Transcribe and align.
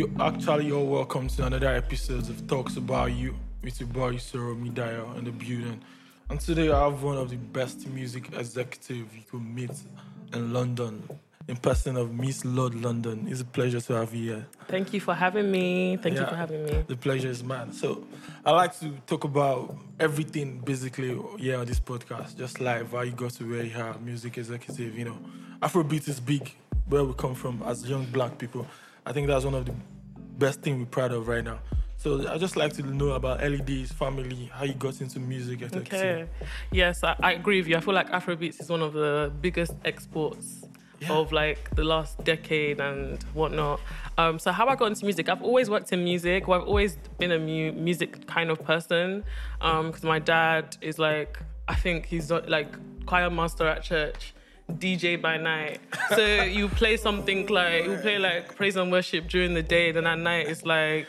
you 0.00 0.10
actually 0.18 0.72
all 0.72 0.86
welcome 0.86 1.28
to 1.28 1.44
another 1.44 1.68
episode 1.68 2.26
of 2.30 2.46
Talks 2.46 2.78
About 2.78 3.12
You 3.12 3.36
with 3.62 3.78
your 3.80 3.88
boy 3.90 4.14
Soro 4.14 4.58
Midaya 4.58 5.14
in 5.18 5.26
the 5.26 5.30
building. 5.30 5.78
And 6.30 6.40
today 6.40 6.70
I 6.70 6.84
have 6.84 7.02
one 7.02 7.18
of 7.18 7.28
the 7.28 7.36
best 7.36 7.86
music 7.86 8.32
executive 8.32 9.14
you 9.14 9.22
could 9.30 9.42
meet 9.42 9.72
in 10.32 10.54
London, 10.54 11.06
in 11.48 11.56
person 11.58 11.98
of 11.98 12.14
Miss 12.14 12.46
Laude 12.46 12.76
London. 12.76 13.26
It's 13.28 13.42
a 13.42 13.44
pleasure 13.44 13.78
to 13.78 13.92
have 13.92 14.14
you 14.14 14.32
here. 14.32 14.46
Thank 14.68 14.94
you 14.94 15.02
for 15.02 15.12
having 15.12 15.50
me. 15.50 15.98
Thank 15.98 16.18
you 16.18 16.24
for 16.24 16.34
having 16.34 16.64
me. 16.64 16.82
The 16.86 16.96
pleasure 16.96 17.28
is 17.28 17.44
mine. 17.44 17.74
So 17.74 18.02
I 18.46 18.52
like 18.52 18.80
to 18.80 18.92
talk 19.06 19.24
about 19.24 19.76
everything 19.98 20.60
basically 20.60 21.20
yeah 21.36 21.56
on 21.56 21.66
this 21.66 21.78
podcast. 21.78 22.38
Just 22.38 22.58
live 22.58 22.92
how 22.92 23.02
you 23.02 23.12
got 23.12 23.32
to 23.32 23.44
where 23.44 23.64
you 23.64 23.78
are, 23.78 23.98
music 23.98 24.38
executive, 24.38 24.96
you 24.96 25.04
know. 25.04 25.18
Afrobeat 25.60 26.08
is 26.08 26.20
big 26.20 26.54
where 26.86 27.04
we 27.04 27.12
come 27.12 27.34
from 27.34 27.62
as 27.66 27.86
young 27.86 28.06
black 28.06 28.38
people. 28.38 28.66
I 29.06 29.12
think 29.12 29.26
that's 29.26 29.44
one 29.44 29.54
of 29.54 29.66
the 29.66 29.74
best 30.38 30.62
thing 30.62 30.78
we're 30.78 30.86
proud 30.86 31.12
of 31.12 31.28
right 31.28 31.44
now. 31.44 31.58
So 31.96 32.26
I 32.30 32.38
just 32.38 32.56
like 32.56 32.72
to 32.74 32.82
know 32.82 33.10
about 33.10 33.40
LED's 33.40 33.92
family, 33.92 34.50
how 34.54 34.64
you 34.64 34.72
got 34.74 35.00
into 35.00 35.20
music 35.20 35.60
executive. 35.62 35.92
Okay. 35.92 36.26
Yes, 36.70 37.04
I, 37.04 37.14
I 37.22 37.32
agree 37.32 37.58
with 37.60 37.68
you. 37.68 37.76
I 37.76 37.80
feel 37.80 37.92
like 37.94 38.08
Afrobeats 38.10 38.60
is 38.60 38.70
one 38.70 38.80
of 38.80 38.94
the 38.94 39.30
biggest 39.42 39.72
exports 39.84 40.64
Yeah. 41.00 41.12
of 41.12 41.30
like 41.30 41.74
the 41.76 41.84
last 41.84 42.22
decade 42.24 42.80
and 42.80 43.22
whatnot. 43.34 43.80
Um, 44.16 44.38
so 44.38 44.50
how 44.50 44.66
I 44.68 44.76
got 44.76 44.86
into 44.86 45.04
music, 45.04 45.28
I've 45.28 45.42
always 45.42 45.68
worked 45.68 45.92
in 45.92 46.02
music. 46.02 46.48
Well, 46.48 46.62
I've 46.62 46.68
always 46.68 46.96
been 47.18 47.32
a 47.32 47.38
mu- 47.38 47.72
music 47.72 48.26
kind 48.26 48.50
of 48.50 48.62
person 48.64 49.22
because 49.60 50.02
my 50.02 50.18
dad 50.20 50.78
is 50.80 50.98
like, 50.98 51.38
I 51.68 51.74
think 51.74 52.06
he's 52.06 52.30
not, 52.30 52.48
like 52.48 52.68
choir 53.04 53.28
master 53.28 53.66
at 53.66 53.82
church. 53.82 54.32
DJ 54.78 55.20
by 55.20 55.36
night, 55.36 55.80
so 56.14 56.24
you 56.42 56.68
play 56.68 56.96
something 56.96 57.46
like 57.46 57.84
you 57.84 57.96
play 57.96 58.18
like 58.18 58.54
praise 58.56 58.76
and 58.76 58.90
worship 58.92 59.28
during 59.28 59.54
the 59.54 59.62
day, 59.62 59.92
then 59.92 60.06
at 60.06 60.18
night 60.18 60.48
it's 60.48 60.64
like 60.64 61.08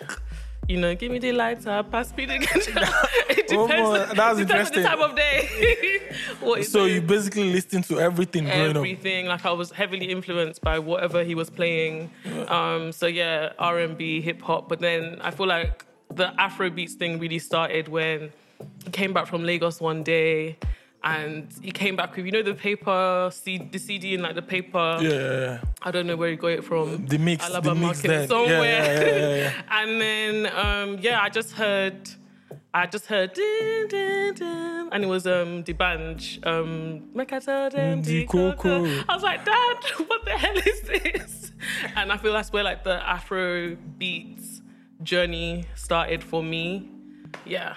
you 0.67 0.77
know, 0.79 0.95
give 0.95 1.11
me 1.11 1.19
the 1.19 1.31
lighter, 1.33 1.83
pass 1.91 2.15
me 2.15 2.25
the 2.25 2.35
It 3.29 3.47
depends, 3.47 3.51
Oh, 3.53 3.67
more- 3.67 3.99
on- 3.99 4.15
that's 4.15 4.37
depends 4.39 4.69
on 4.71 4.75
the 4.77 4.83
time 4.83 5.01
of 5.01 5.15
day. 5.15 5.99
So 6.63 6.85
you 6.85 7.01
basically 7.01 7.51
listen 7.53 7.81
to 7.83 7.99
everything 7.99 8.45
growing 8.45 8.71
up. 8.71 8.75
everything 8.77 9.27
like 9.27 9.45
I 9.45 9.51
was 9.51 9.69
heavily 9.71 10.05
influenced 10.11 10.61
by 10.61 10.79
whatever 10.79 11.23
he 11.23 11.35
was 11.35 11.49
playing. 11.49 12.09
Um, 12.47 12.91
so 12.91 13.05
yeah, 13.05 13.51
R 13.59 13.79
and 13.79 13.97
B, 13.97 14.21
hip 14.21 14.41
hop. 14.41 14.67
But 14.69 14.79
then 14.79 15.19
I 15.21 15.31
feel 15.31 15.47
like 15.47 15.85
the 16.13 16.33
Afro 16.41 16.69
beats 16.69 16.95
thing 16.95 17.19
really 17.19 17.37
started 17.39 17.87
when 17.89 18.31
he 18.85 18.91
came 18.91 19.13
back 19.13 19.27
from 19.27 19.43
Lagos 19.43 19.79
one 19.81 20.03
day. 20.03 20.57
And 21.03 21.52
he 21.63 21.71
came 21.71 21.95
back 21.95 22.16
with, 22.16 22.25
you 22.27 22.31
know, 22.31 22.44
the 22.44 22.53
paper, 22.53 23.30
C- 23.33 23.57
the 23.71 23.80
CD 23.80 24.13
in 24.13 24.21
like 24.21 24.35
the 24.35 24.41
paper. 24.44 24.99
Yeah. 25.02 25.59
I 25.81 25.89
don't 25.89 26.05
know 26.05 26.16
where 26.16 26.30
he 26.30 26.35
got 26.35 26.49
it 26.52 26.63
from. 26.63 27.07
The 27.07 27.17
mix, 27.17 27.44
Alaba 27.44 27.63
the 27.63 27.75
mix 27.75 28.03
Market 28.03 28.30
somewhere. 28.30 28.63
Yeah, 28.63 29.02
yeah, 29.17 29.35
yeah, 29.35 29.61
and 29.72 29.99
then 29.99 30.45
um, 30.55 30.99
yeah, 31.02 31.19
I 31.22 31.29
just 31.29 31.53
heard, 31.53 32.07
I 32.72 32.85
just 32.85 33.07
heard, 33.07 33.33
din, 33.33 33.88
din, 33.89 34.33
din, 34.35 34.89
and 34.91 35.03
it 35.03 35.07
was 35.07 35.25
um 35.25 35.63
the 35.63 35.73
band 35.73 36.39
um 36.44 37.02
make 37.16 37.33
I 37.33 37.39
tell 37.39 37.69
them 37.72 38.02
Mm, 38.02 38.05
the 38.05 38.19
the 38.19 38.25
Coco. 38.27 38.55
Coco. 38.55 39.03
I 39.09 39.13
was 39.16 39.23
like, 39.23 39.44
Dad, 39.44 39.77
what 40.07 40.23
the 40.23 40.31
hell 40.38 40.57
is 40.57 40.81
this? 40.81 41.52
And 41.95 42.11
I 42.11 42.17
feel 42.17 42.33
that's 42.33 42.52
where 42.53 42.63
like 42.63 42.83
the 42.83 42.95
Afro 43.07 43.75
beats 43.97 44.61
journey 45.02 45.66
started 45.75 46.23
for 46.23 46.44
me. 46.44 46.89
Yeah. 47.45 47.73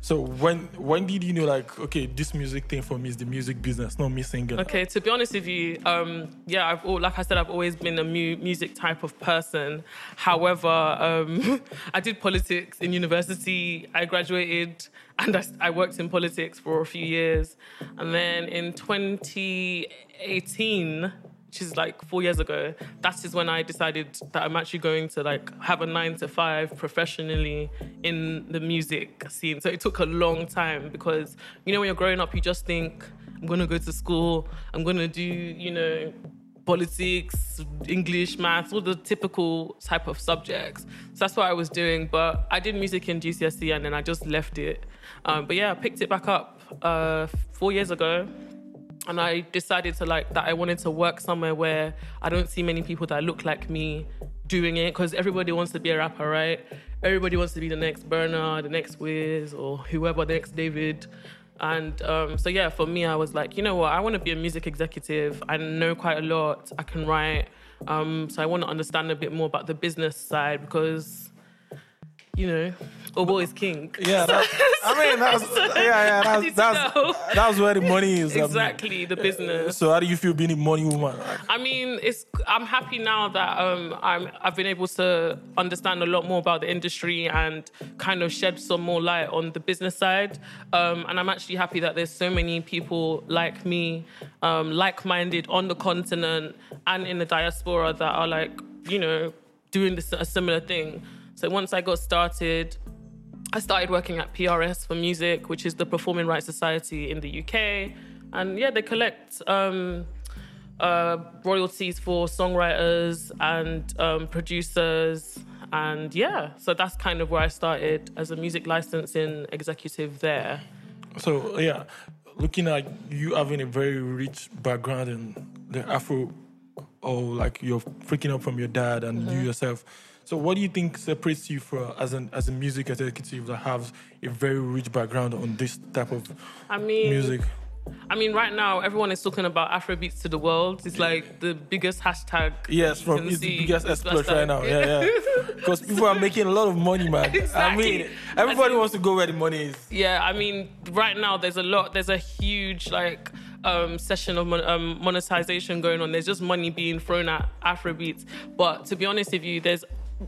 So 0.00 0.20
when 0.20 0.68
when 0.76 1.06
did 1.06 1.24
you 1.24 1.32
know 1.32 1.46
like 1.46 1.76
okay 1.80 2.06
this 2.06 2.32
music 2.32 2.68
thing 2.68 2.80
for 2.82 2.96
me 2.96 3.08
is 3.08 3.16
the 3.16 3.24
music 3.24 3.60
business, 3.60 3.98
not 3.98 4.10
me 4.10 4.22
singing. 4.22 4.60
Okay, 4.60 4.84
to 4.84 5.00
be 5.00 5.10
honest 5.10 5.32
with 5.32 5.48
you, 5.48 5.80
um, 5.84 6.28
yeah, 6.46 6.70
I've 6.70 6.84
al- 6.84 7.00
like 7.00 7.18
I 7.18 7.22
said, 7.22 7.38
I've 7.38 7.50
always 7.50 7.74
been 7.74 7.98
a 7.98 8.04
mu- 8.04 8.36
music 8.36 8.76
type 8.76 9.02
of 9.02 9.18
person. 9.18 9.82
However, 10.14 10.68
um, 10.68 11.60
I 11.94 11.98
did 12.00 12.20
politics 12.20 12.78
in 12.80 12.92
university. 12.92 13.88
I 13.94 14.04
graduated 14.04 14.86
and 15.18 15.36
I 15.60 15.70
worked 15.70 15.98
in 15.98 16.08
politics 16.08 16.60
for 16.60 16.80
a 16.82 16.86
few 16.86 17.04
years, 17.04 17.56
and 17.98 18.14
then 18.14 18.44
in 18.44 18.74
2018, 18.74 21.12
which 21.56 21.66
is 21.66 21.76
like 21.76 22.02
four 22.04 22.22
years 22.22 22.38
ago, 22.38 22.74
that 23.00 23.24
is 23.24 23.34
when 23.34 23.48
I 23.48 23.62
decided 23.62 24.18
that 24.32 24.42
I'm 24.42 24.56
actually 24.56 24.80
going 24.80 25.08
to 25.10 25.22
like 25.22 25.50
have 25.62 25.80
a 25.80 25.86
nine 25.86 26.14
to 26.16 26.28
five 26.28 26.76
professionally 26.76 27.70
in 28.02 28.46
the 28.50 28.60
music 28.60 29.24
scene. 29.30 29.60
So 29.62 29.70
it 29.70 29.80
took 29.80 30.00
a 30.00 30.04
long 30.04 30.46
time 30.46 30.90
because 30.90 31.36
you 31.64 31.72
know 31.72 31.80
when 31.80 31.86
you're 31.86 31.94
growing 31.94 32.20
up, 32.20 32.34
you 32.34 32.42
just 32.42 32.66
think 32.66 33.04
I'm 33.40 33.46
gonna 33.46 33.66
go 33.66 33.78
to 33.78 33.92
school, 33.92 34.48
I'm 34.74 34.84
gonna 34.84 35.08
do 35.08 35.22
you 35.22 35.70
know 35.70 36.12
politics, 36.66 37.60
English, 37.88 38.38
maths, 38.38 38.72
all 38.72 38.82
the 38.82 38.96
typical 38.96 39.76
type 39.80 40.08
of 40.08 40.20
subjects. 40.20 40.82
So 41.14 41.20
that's 41.20 41.36
what 41.36 41.46
I 41.46 41.54
was 41.54 41.70
doing. 41.70 42.08
But 42.10 42.46
I 42.50 42.60
did 42.60 42.74
music 42.74 43.08
in 43.08 43.20
GCSE 43.20 43.74
and 43.74 43.82
then 43.84 43.94
I 43.94 44.02
just 44.02 44.26
left 44.26 44.58
it. 44.58 44.84
Um, 45.24 45.46
but 45.46 45.56
yeah, 45.56 45.70
I 45.70 45.74
picked 45.74 46.02
it 46.02 46.10
back 46.10 46.28
up 46.28 46.60
uh, 46.82 47.28
four 47.52 47.72
years 47.72 47.90
ago 47.90 48.28
and 49.06 49.20
I 49.20 49.40
decided 49.40 49.94
to 49.96 50.06
like 50.06 50.32
that 50.34 50.44
I 50.44 50.52
wanted 50.52 50.78
to 50.78 50.90
work 50.90 51.20
somewhere 51.20 51.54
where 51.54 51.94
I 52.22 52.28
don't 52.28 52.48
see 52.48 52.62
many 52.62 52.82
people 52.82 53.06
that 53.08 53.22
look 53.24 53.44
like 53.44 53.70
me 53.70 54.06
doing 54.46 54.76
it 54.76 54.92
because 54.92 55.14
everybody 55.14 55.52
wants 55.52 55.72
to 55.72 55.80
be 55.80 55.90
a 55.90 55.98
rapper, 55.98 56.28
right? 56.28 56.60
Everybody 57.02 57.36
wants 57.36 57.52
to 57.54 57.60
be 57.60 57.68
the 57.68 57.76
next 57.76 58.08
Burna, 58.08 58.62
the 58.62 58.68
next 58.68 58.98
Wiz, 59.00 59.54
or 59.54 59.78
whoever, 59.78 60.24
the 60.24 60.34
next 60.34 60.56
David. 60.56 61.06
And 61.60 62.00
um, 62.02 62.38
so 62.38 62.48
yeah, 62.48 62.68
for 62.68 62.86
me, 62.86 63.04
I 63.04 63.16
was 63.16 63.34
like, 63.34 63.56
you 63.56 63.62
know 63.62 63.76
what? 63.76 63.92
I 63.92 64.00
want 64.00 64.14
to 64.14 64.18
be 64.18 64.32
a 64.32 64.36
music 64.36 64.66
executive. 64.66 65.42
I 65.48 65.56
know 65.56 65.94
quite 65.94 66.18
a 66.18 66.22
lot. 66.22 66.70
I 66.78 66.82
can 66.82 67.06
write. 67.06 67.48
Um, 67.86 68.28
so 68.30 68.42
I 68.42 68.46
want 68.46 68.62
to 68.62 68.68
understand 68.68 69.10
a 69.10 69.16
bit 69.16 69.32
more 69.32 69.46
about 69.46 69.66
the 69.66 69.74
business 69.74 70.16
side 70.16 70.62
because, 70.62 71.30
you 72.36 72.46
know, 72.46 72.72
Obo 73.16 73.38
is 73.38 73.52
king. 73.52 73.94
Yeah, 73.98 74.26
that, 74.26 74.46
I 74.84 75.08
mean 75.10 75.18
that's 75.18 75.42
yeah, 75.56 75.74
yeah, 75.76 76.22
that's 76.22 76.54
that's, 76.54 77.34
that's 77.34 77.58
where 77.58 77.74
the 77.74 77.80
money 77.80 78.20
is. 78.20 78.36
Exactly, 78.36 79.04
the 79.04 79.16
business. 79.16 79.76
So 79.76 79.90
how 79.90 80.00
do 80.00 80.06
you 80.06 80.16
feel 80.16 80.34
being 80.34 80.50
a 80.50 80.56
money 80.56 80.84
woman? 80.84 81.16
I 81.48 81.58
mean, 81.58 81.98
it's. 82.02 82.26
I'm 82.46 82.66
happy 82.66 82.98
now 82.98 83.28
that 83.28 83.58
um, 83.58 83.96
I'm. 84.02 84.28
I've 84.40 84.54
been 84.54 84.66
able 84.66 84.88
to 84.88 85.38
understand 85.56 86.02
a 86.02 86.06
lot 86.06 86.26
more 86.26 86.38
about 86.38 86.60
the 86.60 86.70
industry 86.70 87.28
and 87.28 87.70
kind 87.98 88.22
of 88.22 88.32
shed 88.32 88.60
some 88.60 88.80
more 88.82 89.00
light 89.00 89.28
on 89.28 89.52
the 89.52 89.60
business 89.60 89.96
side. 89.96 90.38
Um, 90.72 91.04
and 91.08 91.18
I'm 91.18 91.28
actually 91.28 91.56
happy 91.56 91.80
that 91.80 91.94
there's 91.94 92.10
so 92.10 92.30
many 92.30 92.60
people 92.60 93.24
like 93.28 93.64
me, 93.64 94.04
um, 94.42 94.72
like-minded 94.72 95.46
on 95.48 95.68
the 95.68 95.74
continent 95.74 96.56
and 96.86 97.06
in 97.06 97.18
the 97.18 97.24
diaspora 97.24 97.92
that 97.94 98.12
are 98.12 98.26
like, 98.26 98.52
you 98.88 98.98
know, 98.98 99.32
doing 99.70 99.94
this 99.94 100.12
a 100.12 100.24
similar 100.24 100.60
thing. 100.60 101.02
So 101.34 101.50
once 101.50 101.72
I 101.72 101.80
got 101.82 101.98
started, 101.98 102.76
I 103.52 103.58
started 103.60 103.90
working 103.90 104.18
at 104.18 104.34
PRS 104.34 104.86
for 104.86 104.94
music, 104.94 105.48
which 105.48 105.64
is 105.64 105.74
the 105.74 105.86
Performing 105.86 106.26
Rights 106.26 106.46
Society 106.46 107.10
in 107.10 107.20
the 107.20 107.40
UK. 107.40 107.92
And 108.32 108.58
yeah, 108.58 108.70
they 108.70 108.82
collect 108.82 109.40
um, 109.46 110.04
uh, 110.80 111.16
royalties 111.44 111.98
for 111.98 112.26
songwriters 112.26 113.30
and 113.40 113.98
um, 114.00 114.26
producers. 114.26 115.38
And 115.72 116.14
yeah, 116.14 116.50
so 116.58 116.74
that's 116.74 116.96
kind 116.96 117.20
of 117.20 117.30
where 117.30 117.40
I 117.40 117.48
started 117.48 118.10
as 118.16 118.30
a 118.30 118.36
music 118.36 118.66
licensing 118.66 119.46
executive 119.52 120.18
there. 120.20 120.60
so 121.18 121.58
yeah, 121.58 121.84
looking 122.36 122.68
at 122.68 122.84
you 123.10 123.34
having 123.34 123.60
a 123.62 123.66
very 123.66 123.98
rich 124.02 124.50
background 124.62 125.08
in 125.08 125.46
the 125.70 125.88
Afro, 125.88 126.30
or 127.00 127.22
like 127.22 127.62
you're 127.62 127.80
freaking 127.80 128.34
up 128.34 128.42
from 128.42 128.58
your 128.58 128.68
dad 128.68 129.02
and 129.04 129.20
Mm-hmm. 129.20 129.30
you 129.40 129.46
yourself. 129.46 129.84
So 130.26 130.36
what 130.36 130.56
do 130.56 130.60
you 130.60 130.68
think 130.68 130.98
separates 130.98 131.48
you 131.48 131.60
for 131.60 131.94
as 132.00 132.12
an 132.12 132.30
as 132.32 132.48
a 132.48 132.52
music 132.52 132.90
executive 132.90 133.46
that 133.46 133.58
has 133.58 133.92
a 134.24 134.28
very 134.28 134.58
rich 134.58 134.90
background 134.90 135.34
on 135.34 135.54
this 135.54 135.78
type 135.92 136.10
of 136.10 136.24
I 136.68 136.78
mean, 136.78 137.10
music? 137.10 137.42
I 138.10 138.16
mean, 138.16 138.32
right 138.34 138.52
now 138.52 138.80
everyone 138.80 139.12
is 139.12 139.22
talking 139.22 139.44
about 139.44 139.70
Afrobeats 139.70 140.20
to 140.22 140.28
the 140.28 140.36
world. 140.36 140.84
It's 140.84 140.98
like 140.98 141.38
the 141.38 141.54
biggest 141.54 142.00
hashtag. 142.00 142.54
Yes, 142.68 143.00
from 143.00 143.28
it's 143.28 143.38
the 143.38 143.58
biggest 143.58 143.86
exploit 143.86 144.26
right 144.26 144.48
now. 144.48 144.64
Yeah, 144.64 145.00
yeah. 145.00 145.08
Because 145.54 145.82
people 145.82 146.06
are 146.06 146.18
making 146.18 146.48
a 146.48 146.50
lot 146.50 146.66
of 146.66 146.76
money, 146.76 147.08
man. 147.08 147.32
Exactly. 147.32 147.94
I 147.94 147.98
mean, 147.98 148.10
everybody 148.36 148.74
wants 148.74 148.94
to 148.94 148.98
go 148.98 149.14
where 149.14 149.28
the 149.28 149.32
money 149.32 149.66
is. 149.66 149.76
Yeah, 149.90 150.20
I 150.24 150.32
mean, 150.32 150.70
right 150.90 151.16
now 151.16 151.36
there's 151.36 151.56
a 151.56 151.62
lot. 151.62 151.92
There's 151.92 152.08
a 152.08 152.18
huge 152.18 152.90
like 152.90 153.30
um, 153.64 153.98
session 153.98 154.38
of 154.38 154.46
mon- 154.46 154.64
um, 154.64 154.98
monetization 155.00 155.80
going 155.80 156.00
on. 156.00 156.12
There's 156.12 156.26
just 156.26 156.40
money 156.40 156.70
being 156.70 156.98
thrown 156.98 157.28
at 157.28 157.48
Afrobeats. 157.62 158.24
But 158.56 158.86
to 158.86 158.96
be 158.96 159.06
honest 159.06 159.32
with 159.32 159.44
you, 159.44 159.60
there's 159.60 159.84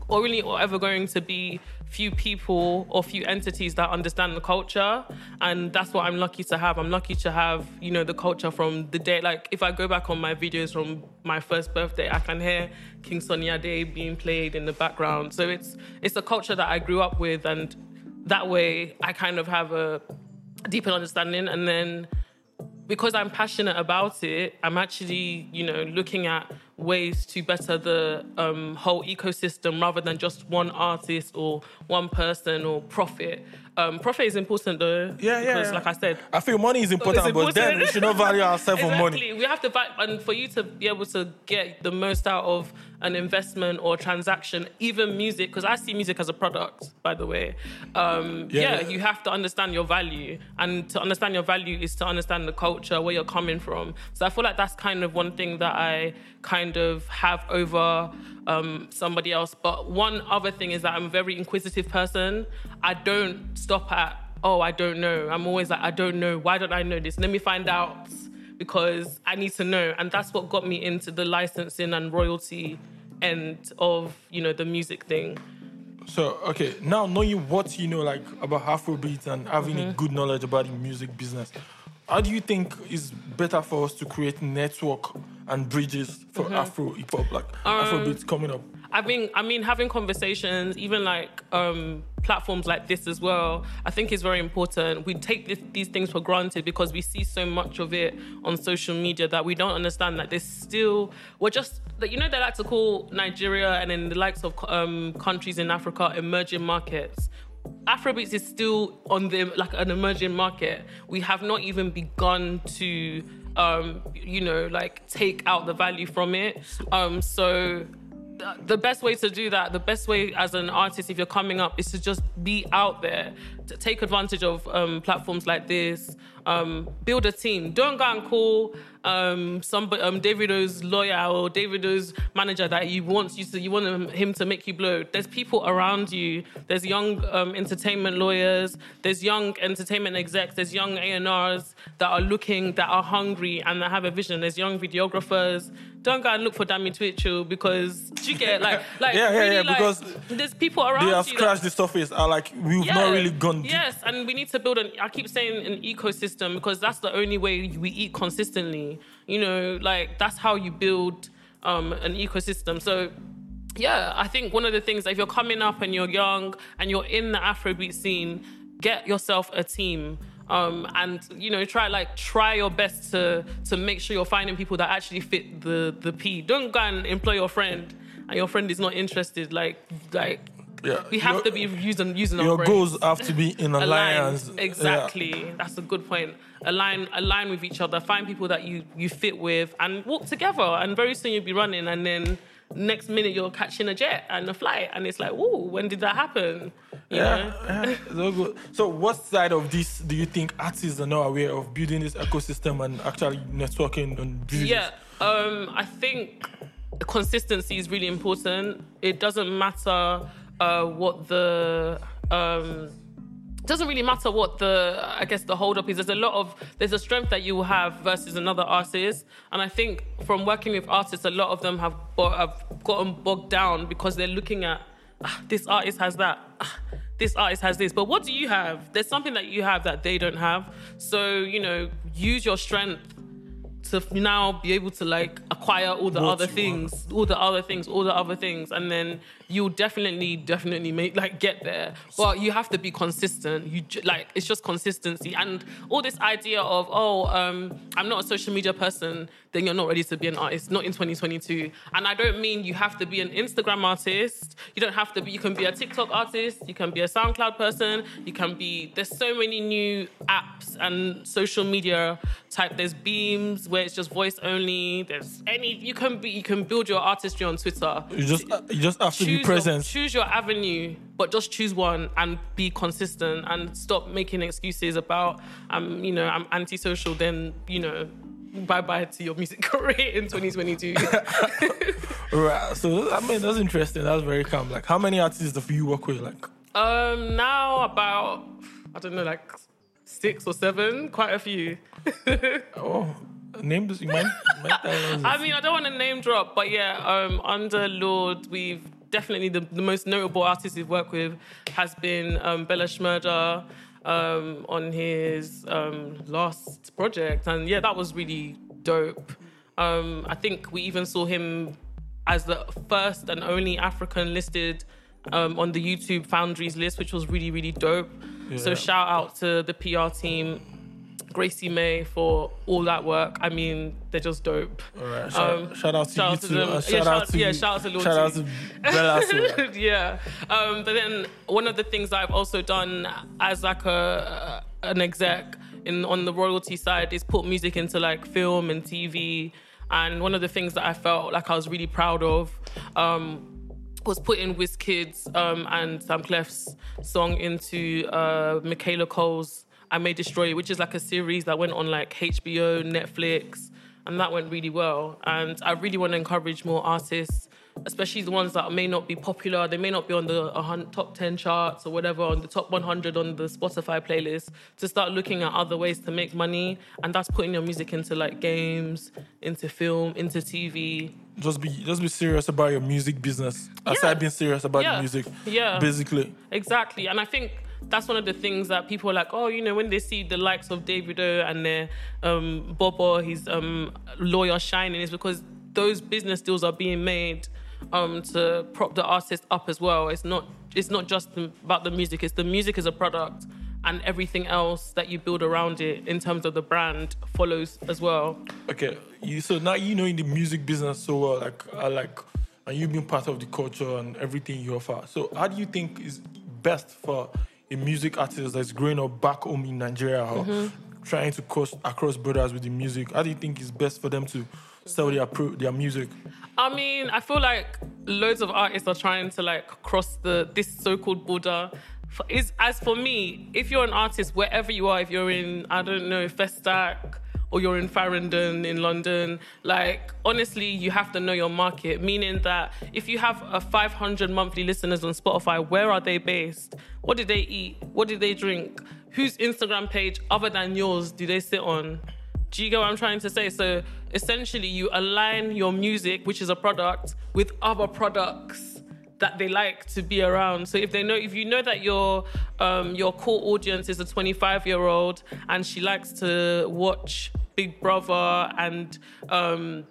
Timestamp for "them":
221.61-221.77, 326.47-326.69, 414.09-414.25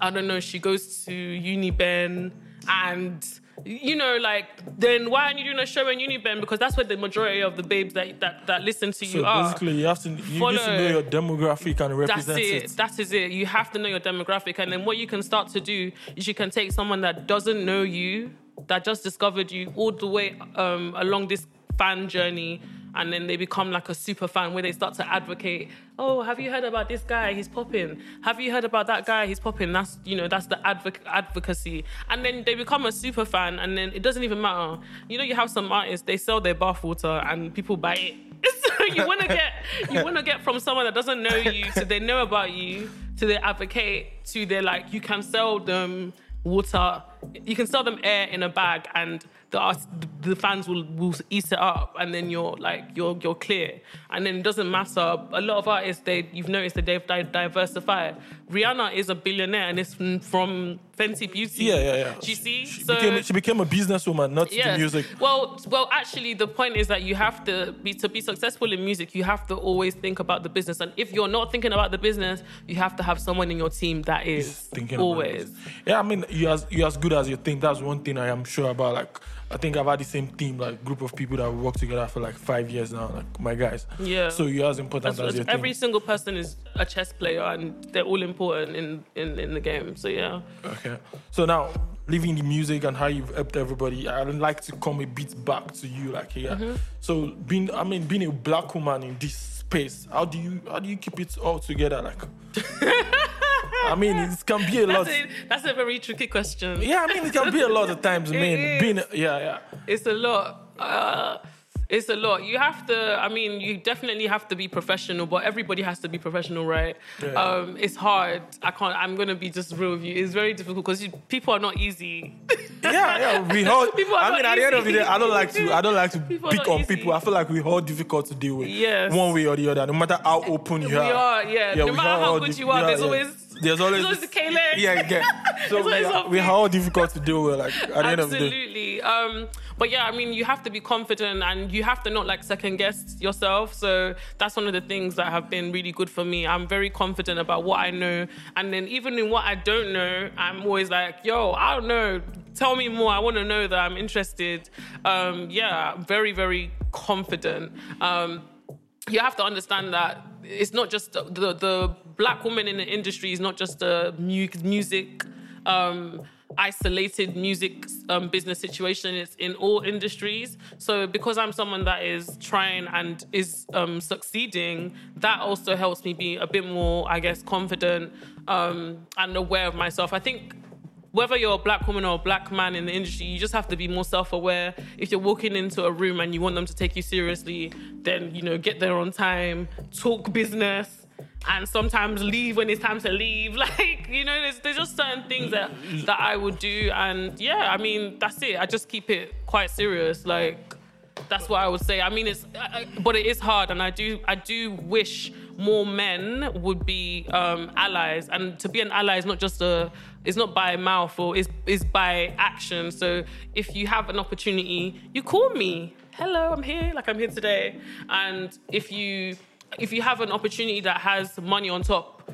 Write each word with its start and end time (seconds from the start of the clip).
I 0.00 0.10
don't 0.10 0.26
know, 0.26 0.40
she 0.40 0.58
goes 0.58 1.04
to 1.04 1.12
Uniben 1.12 2.32
and 2.68 3.40
you 3.64 3.94
know, 3.96 4.16
like 4.20 4.48
then 4.78 5.08
why 5.10 5.26
aren't 5.26 5.38
you 5.38 5.44
doing 5.44 5.60
a 5.60 5.64
show 5.66 5.88
in 5.88 5.98
Uniben? 6.00 6.40
Because 6.40 6.58
that's 6.58 6.76
where 6.76 6.84
the 6.84 6.96
majority 6.96 7.40
of 7.40 7.56
the 7.56 7.62
babes 7.62 7.94
that 7.94 8.20
that, 8.20 8.46
that 8.46 8.62
listen 8.62 8.90
to 8.92 9.06
you 9.06 9.20
So 9.20 9.24
are. 9.24 9.44
basically 9.44 9.72
you 9.80 9.86
have 9.86 10.00
to 10.02 10.10
you 10.10 10.16
need 10.50 10.58
to 10.58 10.76
know 10.76 10.88
your 10.88 11.02
demographic 11.02 11.80
and 11.80 11.98
That's 12.00 12.26
represent 12.28 12.40
it. 12.40 12.64
it. 12.64 12.70
That 12.76 12.98
is 12.98 13.12
it. 13.12 13.30
You 13.30 13.46
have 13.46 13.70
to 13.72 13.78
know 13.78 13.88
your 13.88 14.00
demographic, 14.00 14.58
and 14.58 14.72
then 14.72 14.84
what 14.84 14.96
you 14.96 15.06
can 15.06 15.22
start 15.22 15.48
to 15.50 15.60
do 15.60 15.92
is 16.16 16.26
you 16.26 16.34
can 16.34 16.50
take 16.50 16.72
someone 16.72 17.00
that 17.02 17.26
doesn't 17.28 17.64
know 17.64 17.82
you, 17.82 18.32
that 18.66 18.84
just 18.84 19.02
discovered 19.02 19.50
you, 19.50 19.72
all 19.76 19.92
the 19.92 20.06
way 20.06 20.36
um, 20.56 20.94
along 20.96 21.28
this 21.28 21.46
fan 21.78 22.08
journey, 22.08 22.60
and 22.94 23.12
then 23.12 23.26
they 23.26 23.36
become 23.36 23.70
like 23.70 23.88
a 23.88 23.94
super 23.94 24.28
fan 24.28 24.54
where 24.54 24.62
they 24.62 24.72
start 24.72 24.94
to 24.94 25.12
advocate. 25.12 25.68
Oh, 25.98 26.22
have 26.22 26.38
you 26.38 26.50
heard 26.50 26.64
about 26.64 26.88
this 26.88 27.02
guy? 27.02 27.32
He's 27.34 27.48
popping. 27.48 28.00
Have 28.22 28.40
you 28.40 28.52
heard 28.52 28.64
about 28.64 28.86
that 28.86 29.04
guy? 29.04 29.26
He's 29.26 29.40
popping. 29.40 29.72
That's 29.72 29.98
you 30.04 30.16
know 30.16 30.28
that's 30.28 30.46
the 30.46 30.56
advoc- 30.64 31.04
advocacy, 31.06 31.84
and 32.08 32.24
then 32.24 32.44
they 32.44 32.54
become 32.54 32.86
a 32.86 32.92
super 32.92 33.24
fan, 33.24 33.58
and 33.58 33.76
then 33.76 33.90
it 33.94 34.02
doesn't 34.02 34.22
even 34.22 34.40
matter. 34.40 34.80
You 35.08 35.18
know, 35.18 35.24
you 35.24 35.34
have 35.34 35.50
some 35.50 35.70
artists 35.72 36.06
they 36.06 36.16
sell 36.16 36.40
their 36.40 36.54
bathwater 36.54 37.24
and 37.30 37.52
people 37.52 37.76
buy 37.76 37.94
it. 37.94 38.14
so 38.78 38.84
you 38.84 39.06
want 39.06 39.20
to 39.20 39.28
get 39.40 39.52
you 39.90 40.04
want 40.04 40.16
to 40.16 40.22
get 40.22 40.42
from 40.42 40.60
someone 40.60 40.84
that 40.84 40.94
doesn't 40.94 41.22
know 41.22 41.34
you 41.36 41.64
to 41.72 41.84
they 41.84 41.98
know 41.98 42.22
about 42.22 42.52
you 42.52 42.90
to 43.16 43.26
they 43.26 43.36
advocate 43.36 44.24
to 44.24 44.44
they 44.44 44.60
like 44.60 44.92
you 44.92 45.00
can 45.00 45.22
sell 45.22 45.58
them 45.58 46.12
water 46.42 47.02
you 47.44 47.54
can 47.56 47.66
sell 47.66 47.84
them 47.84 47.98
air 48.02 48.26
in 48.28 48.42
a 48.42 48.48
bag 48.48 48.86
and 48.94 49.24
the 49.50 49.78
the 50.22 50.34
fans 50.34 50.66
will, 50.68 50.84
will 50.96 51.14
eat 51.30 51.46
it 51.52 51.58
up 51.58 51.94
and 52.00 52.12
then 52.14 52.28
you're 52.30 52.56
like 52.58 52.84
you're 52.96 53.16
you're 53.22 53.34
clear 53.36 53.80
and 54.10 54.26
then 54.26 54.36
it 54.36 54.42
doesn't 54.42 54.70
matter 54.70 55.16
a 55.32 55.40
lot 55.40 55.58
of 55.58 55.68
artists 55.68 56.02
they 56.04 56.28
you've 56.32 56.48
noticed 56.48 56.74
that 56.74 56.86
they've 56.86 57.06
di- 57.06 57.22
diversified 57.22 58.16
Rihanna 58.50 58.94
is 58.94 59.08
a 59.08 59.14
billionaire 59.14 59.68
and 59.68 59.78
it's 59.78 59.94
from, 59.94 60.20
Fenty 60.96 61.26
Beauty 61.32 61.64
Yeah, 61.64 61.74
yeah, 61.74 61.96
yeah. 61.96 62.14
do 62.20 62.30
you 62.30 62.36
see 62.36 62.66
She, 62.66 62.84
so 62.84 62.94
became, 62.94 63.22
she 63.22 63.32
became 63.32 63.60
a 63.60 63.66
businesswoman, 63.66 64.30
not 64.32 64.48
the 64.50 64.56
Yes. 64.56 64.78
music. 64.78 65.06
Well, 65.18 65.58
well, 65.68 65.88
actually, 65.90 66.34
the 66.34 66.46
point 66.46 66.76
is 66.76 66.86
that 66.86 67.02
you 67.02 67.16
have 67.16 67.42
to 67.46 67.74
be 67.82 67.94
to 67.94 68.08
be 68.08 68.20
successful 68.20 68.72
in 68.72 68.84
music. 68.84 69.12
You 69.12 69.24
have 69.24 69.44
to 69.48 69.56
always 69.56 69.94
think 69.94 70.20
about 70.20 70.44
the 70.44 70.48
business, 70.48 70.78
and 70.78 70.92
if 70.96 71.12
you're 71.12 71.26
not 71.26 71.50
thinking 71.50 71.72
about 71.72 71.90
the 71.90 71.98
business, 71.98 72.44
you 72.68 72.76
have 72.76 72.94
to 72.96 73.02
have 73.02 73.18
someone 73.18 73.50
in 73.50 73.56
your 73.58 73.70
team 73.70 74.02
that 74.02 74.24
is 74.26 74.46
thinking 74.76 74.96
about 74.98 75.04
always. 75.04 75.50
Yeah, 75.84 75.98
I 75.98 76.02
mean, 76.02 76.24
you 76.30 76.48
as 76.48 76.64
you 76.70 76.86
as 76.86 76.96
good 76.96 77.12
as 77.14 77.28
you 77.28 77.36
think. 77.36 77.60
That's 77.60 77.80
one 77.80 78.00
thing 78.00 78.18
I 78.18 78.28
am 78.28 78.44
sure 78.44 78.70
about. 78.70 78.94
Like, 78.94 79.18
I 79.50 79.56
think 79.56 79.76
I've 79.76 79.86
had 79.86 79.98
the 80.00 80.04
same 80.04 80.28
team, 80.28 80.58
like 80.58 80.84
group 80.84 81.00
of 81.02 81.14
people 81.14 81.36
that 81.38 81.50
work 81.52 81.74
together 81.76 82.06
for 82.06 82.20
like 82.20 82.34
five 82.34 82.70
years 82.70 82.92
now. 82.92 83.08
Like 83.14 83.40
my 83.40 83.54
guys. 83.54 83.86
Yeah. 83.98 84.28
So 84.30 84.46
you're 84.46 84.68
as 84.70 84.78
important 84.78 85.16
That's- 85.16 85.34
as 85.34 85.38
you 85.40 85.44
every 85.48 85.70
think. 85.70 85.80
single 85.80 86.00
person 86.00 86.36
is 86.36 86.56
a 86.74 86.84
chess 86.84 87.12
player, 87.12 87.42
and 87.42 87.84
they're 87.92 88.02
all 88.04 88.22
important 88.22 88.76
in, 88.76 89.04
in, 89.14 89.38
in 89.38 89.54
the 89.54 89.60
game. 89.60 89.96
So 89.96 90.08
yeah. 90.08 90.40
Okay. 90.64 90.96
So 91.30 91.44
now, 91.44 91.70
leaving 92.08 92.34
the 92.34 92.42
music 92.42 92.84
and 92.84 92.96
how 92.96 93.06
you've 93.06 93.34
helped 93.34 93.56
everybody, 93.56 94.08
I'd 94.08 94.28
like 94.34 94.60
to 94.62 94.72
come 94.76 95.00
a 95.00 95.06
bit 95.06 95.42
back 95.44 95.72
to 95.72 95.86
you. 95.88 96.12
Like, 96.12 96.36
yeah. 96.36 96.50
Mm-hmm. 96.56 96.74
So 97.00 97.28
being, 97.46 97.70
I 97.72 97.84
mean, 97.84 98.04
being 98.06 98.24
a 98.24 98.32
black 98.32 98.74
woman 98.74 99.02
in 99.04 99.16
this 99.18 99.36
space, 99.36 100.06
how 100.10 100.24
do 100.24 100.38
you 100.38 100.60
how 100.70 100.78
do 100.80 100.88
you 100.88 100.96
keep 100.96 101.18
it 101.20 101.38
all 101.38 101.58
together? 101.58 102.02
Like, 102.02 102.22
I 103.86 103.94
mean, 103.96 104.16
it 104.16 104.46
can 104.46 104.60
be 104.70 104.80
a 104.82 104.86
lot. 104.86 105.06
That's 105.06 105.16
a, 105.16 105.48
that's 105.48 105.64
a 105.66 105.74
very 105.74 105.98
tricky 105.98 106.26
question. 106.26 106.80
Yeah, 106.82 107.06
I 107.08 107.14
mean, 107.14 107.26
it 107.26 107.32
can 107.32 107.52
be 107.52 107.60
a 107.60 107.68
lot 107.68 107.90
of 107.90 108.00
times, 108.00 108.30
man. 108.42 108.80
Being, 108.80 108.96
yeah, 109.12 109.38
yeah. 109.38 109.58
It's 109.86 110.06
a 110.06 110.12
lot. 110.12 110.72
Uh, 110.78 111.38
it's 111.88 112.08
a 112.08 112.16
lot. 112.16 112.42
You 112.44 112.58
have 112.58 112.86
to. 112.86 113.18
I 113.20 113.28
mean, 113.28 113.60
you 113.60 113.76
definitely 113.76 114.26
have 114.26 114.48
to 114.48 114.56
be 114.56 114.68
professional, 114.68 115.26
but 115.26 115.44
everybody 115.44 115.82
has 115.82 115.98
to 116.00 116.08
be 116.08 116.18
professional, 116.18 116.64
right? 116.64 116.96
Yeah. 117.22 117.28
Um, 117.34 117.76
it's 117.78 117.94
hard. 117.94 118.42
I 118.62 118.70
can't. 118.70 118.96
I'm 118.96 119.16
gonna 119.16 119.34
be 119.34 119.50
just 119.50 119.72
real 119.76 119.92
with 119.92 120.02
you. 120.02 120.14
It's 120.14 120.32
very 120.32 120.54
difficult 120.54 120.84
because 120.84 121.06
people 121.28 121.52
are 121.54 121.58
not 121.58 121.76
easy. 121.76 122.34
yeah, 122.82 123.18
yeah, 123.18 123.52
we 123.52 123.66
all. 123.72 123.86
People 123.90 124.14
are 124.14 124.22
I 124.22 124.36
mean, 124.36 124.44
at 124.44 124.56
the 124.56 124.64
end 124.64 124.74
of 124.74 124.84
the 124.84 124.92
day, 124.92 125.00
I 125.02 125.18
don't 125.18 125.30
like 125.30 125.52
to. 125.52 125.72
I 125.74 125.80
don't 125.82 125.94
like 125.94 126.10
to 126.12 126.20
People 126.20 126.50
pick 126.50 126.66
on 126.68 126.80
easy. 126.80 126.96
people. 126.96 127.12
I 127.12 127.20
feel 127.20 127.32
like 127.34 127.48
we 127.50 127.60
all 127.60 127.80
difficult 127.80 128.26
to 128.26 128.34
deal 128.34 128.56
with. 128.56 128.68
Yes. 128.68 129.12
One 129.12 129.34
way 129.34 129.46
or 129.46 129.54
the 129.54 129.68
other, 129.68 129.86
no 129.86 129.92
matter 129.92 130.18
how 130.24 130.42
open 130.42 130.82
you 130.82 130.88
We 130.88 130.96
are. 130.96 131.12
are, 131.12 131.44
yeah. 131.44 131.74
yeah. 131.76 131.84
No 131.84 131.92
matter 131.92 132.22
how 132.24 132.38
good 132.38 132.58
you 132.58 132.70
are, 132.70 132.80
yeah, 132.80 132.86
there's 132.86 133.00
yeah. 133.00 133.06
always 133.06 133.43
there's 133.60 133.80
always 133.80 134.02
there's 134.02 134.04
always 134.04 134.20
this- 134.20 134.28
the 134.30 134.34
K-leg. 134.40 134.78
Yeah, 134.78 135.06
yeah. 135.08 135.24
So 135.68 135.82
we 135.82 136.04
are, 136.04 136.28
we 136.28 136.38
are 136.40 136.50
all 136.50 136.68
difficult 136.68 137.10
to 137.14 137.20
deal 137.20 137.42
with. 137.44 137.58
Like 137.58 137.74
at 137.82 137.88
the 137.88 138.06
end 138.06 138.20
of 138.20 138.30
the 138.30 138.38
day. 138.38 138.46
Absolutely. 138.46 139.02
Um, 139.02 139.48
but 139.78 139.88
yeah, 139.90 140.04
I 140.04 140.10
mean, 140.10 140.32
you 140.34 140.44
have 140.44 140.62
to 140.64 140.70
be 140.70 140.80
confident 140.80 141.42
and 141.42 141.72
you 141.72 141.82
have 141.84 142.02
to 142.02 142.10
not 142.10 142.26
like 142.26 142.44
second 142.44 142.76
guess 142.76 143.16
yourself. 143.20 143.72
So 143.72 144.14
that's 144.38 144.56
one 144.56 144.66
of 144.66 144.72
the 144.74 144.82
things 144.82 145.14
that 145.14 145.28
have 145.28 145.48
been 145.48 145.72
really 145.72 145.92
good 145.92 146.10
for 146.10 146.24
me. 146.24 146.46
I'm 146.46 146.68
very 146.68 146.90
confident 146.90 147.38
about 147.40 147.64
what 147.64 147.78
I 147.80 147.90
know. 147.90 148.26
And 148.56 148.72
then 148.74 148.86
even 148.88 149.18
in 149.18 149.30
what 149.30 149.44
I 149.44 149.54
don't 149.54 149.92
know, 149.92 150.28
I'm 150.36 150.62
always 150.66 150.90
like, 150.90 151.16
yo, 151.24 151.52
I 151.52 151.74
don't 151.76 151.86
know. 151.88 152.20
Tell 152.54 152.76
me 152.76 152.88
more. 152.88 153.10
I 153.10 153.18
want 153.20 153.36
to 153.36 153.44
know 153.44 153.66
that 153.66 153.78
I'm 153.78 153.96
interested. 153.96 154.68
Um, 155.04 155.48
yeah, 155.50 155.96
very, 155.96 156.32
very 156.32 156.70
confident. 156.92 157.72
Um, 158.00 158.42
you 159.08 159.18
have 159.20 159.36
to 159.36 159.44
understand 159.44 159.92
that 159.94 160.24
it's 160.44 160.72
not 160.72 160.90
just 160.90 161.12
the 161.14 161.52
the 161.54 161.96
black 162.16 162.44
woman 162.44 162.68
in 162.68 162.76
the 162.76 162.84
industry 162.84 163.32
is 163.32 163.40
not 163.40 163.56
just 163.56 163.82
a 163.82 164.14
mu- 164.18 164.48
music 164.62 165.24
um, 165.66 166.22
isolated 166.58 167.36
music 167.36 167.86
um, 168.08 168.28
business 168.28 168.58
situation. 168.58 169.14
It's 169.14 169.34
in 169.36 169.54
all 169.54 169.80
industries. 169.80 170.56
So 170.78 171.06
because 171.06 171.38
I'm 171.38 171.52
someone 171.52 171.84
that 171.84 172.04
is 172.04 172.36
trying 172.40 172.86
and 172.88 173.24
is 173.32 173.66
um, 173.72 174.00
succeeding, 174.00 174.94
that 175.16 175.40
also 175.40 175.76
helps 175.76 176.04
me 176.04 176.12
be 176.12 176.36
a 176.36 176.46
bit 176.46 176.66
more, 176.66 177.10
I 177.10 177.20
guess, 177.20 177.42
confident 177.42 178.12
um, 178.48 179.06
and 179.16 179.36
aware 179.36 179.66
of 179.66 179.74
myself. 179.74 180.12
I 180.12 180.18
think 180.18 180.54
whether 181.12 181.36
you're 181.36 181.54
a 181.54 181.58
black 181.58 181.86
woman 181.86 182.04
or 182.04 182.16
a 182.16 182.18
black 182.18 182.50
man 182.50 182.74
in 182.74 182.86
the 182.86 182.92
industry, 182.92 183.26
you 183.26 183.38
just 183.38 183.52
have 183.52 183.68
to 183.68 183.76
be 183.76 183.86
more 183.86 184.04
self-aware. 184.04 184.74
If 184.98 185.12
you're 185.12 185.20
walking 185.20 185.54
into 185.54 185.84
a 185.84 185.90
room 185.92 186.18
and 186.18 186.34
you 186.34 186.40
want 186.40 186.56
them 186.56 186.66
to 186.66 186.74
take 186.74 186.96
you 186.96 187.02
seriously, 187.02 187.72
then 188.02 188.34
you 188.34 188.42
know 188.42 188.58
get 188.58 188.80
there 188.80 188.96
on 188.96 189.12
time, 189.12 189.68
talk 189.96 190.32
business, 190.32 191.03
and 191.48 191.68
sometimes 191.68 192.22
leave 192.22 192.56
when 192.56 192.70
it's 192.70 192.80
time 192.80 193.00
to 193.00 193.10
leave. 193.10 193.56
Like 193.64 194.08
you 194.08 194.24
know, 194.24 194.40
there's 194.40 194.58
there's 194.60 194.76
just 194.76 194.96
certain 194.96 195.24
things 195.28 195.50
that 195.52 195.70
that 196.06 196.20
I 196.20 196.36
would 196.36 196.58
do, 196.58 196.90
and 196.94 197.38
yeah, 197.40 197.72
I 197.72 197.76
mean 197.76 198.18
that's 198.18 198.40
it. 198.42 198.58
I 198.58 198.66
just 198.66 198.88
keep 198.88 199.10
it 199.10 199.34
quite 199.46 199.70
serious. 199.70 200.26
Like 200.26 200.74
that's 201.28 201.48
what 201.48 201.60
I 201.60 201.68
would 201.68 201.80
say. 201.80 202.00
I 202.00 202.10
mean, 202.10 202.26
it's 202.26 202.44
uh, 202.54 202.84
but 203.00 203.16
it 203.16 203.26
is 203.26 203.40
hard, 203.40 203.70
and 203.70 203.82
I 203.82 203.90
do 203.90 204.20
I 204.26 204.34
do 204.34 204.72
wish 204.72 205.32
more 205.56 205.86
men 205.86 206.50
would 206.62 206.84
be 206.84 207.26
um, 207.30 207.70
allies, 207.76 208.28
and 208.28 208.58
to 208.60 208.68
be 208.68 208.80
an 208.80 208.90
ally 208.90 209.16
is 209.18 209.26
not 209.26 209.38
just 209.38 209.60
a 209.62 209.90
it's 210.24 210.36
not 210.36 210.54
by 210.54 210.76
mouth 210.76 211.18
or 211.18 211.36
is 211.36 211.48
is 211.66 211.84
by 211.84 212.34
action. 212.38 212.90
So 212.90 213.24
if 213.54 213.74
you 213.74 213.86
have 213.86 214.08
an 214.08 214.18
opportunity, 214.18 215.00
you 215.12 215.22
call 215.22 215.50
me. 215.50 215.94
Hello, 216.12 216.52
I'm 216.52 216.62
here. 216.62 216.92
Like 216.94 217.08
I'm 217.08 217.18
here 217.18 217.28
today, 217.28 217.80
and 218.08 218.56
if 218.70 218.92
you 218.92 219.36
if 219.78 219.92
you 219.92 220.02
have 220.02 220.20
an 220.20 220.30
opportunity 220.30 220.80
that 220.80 220.98
has 221.00 221.38
money 221.40 221.70
on 221.70 221.82
top, 221.82 222.30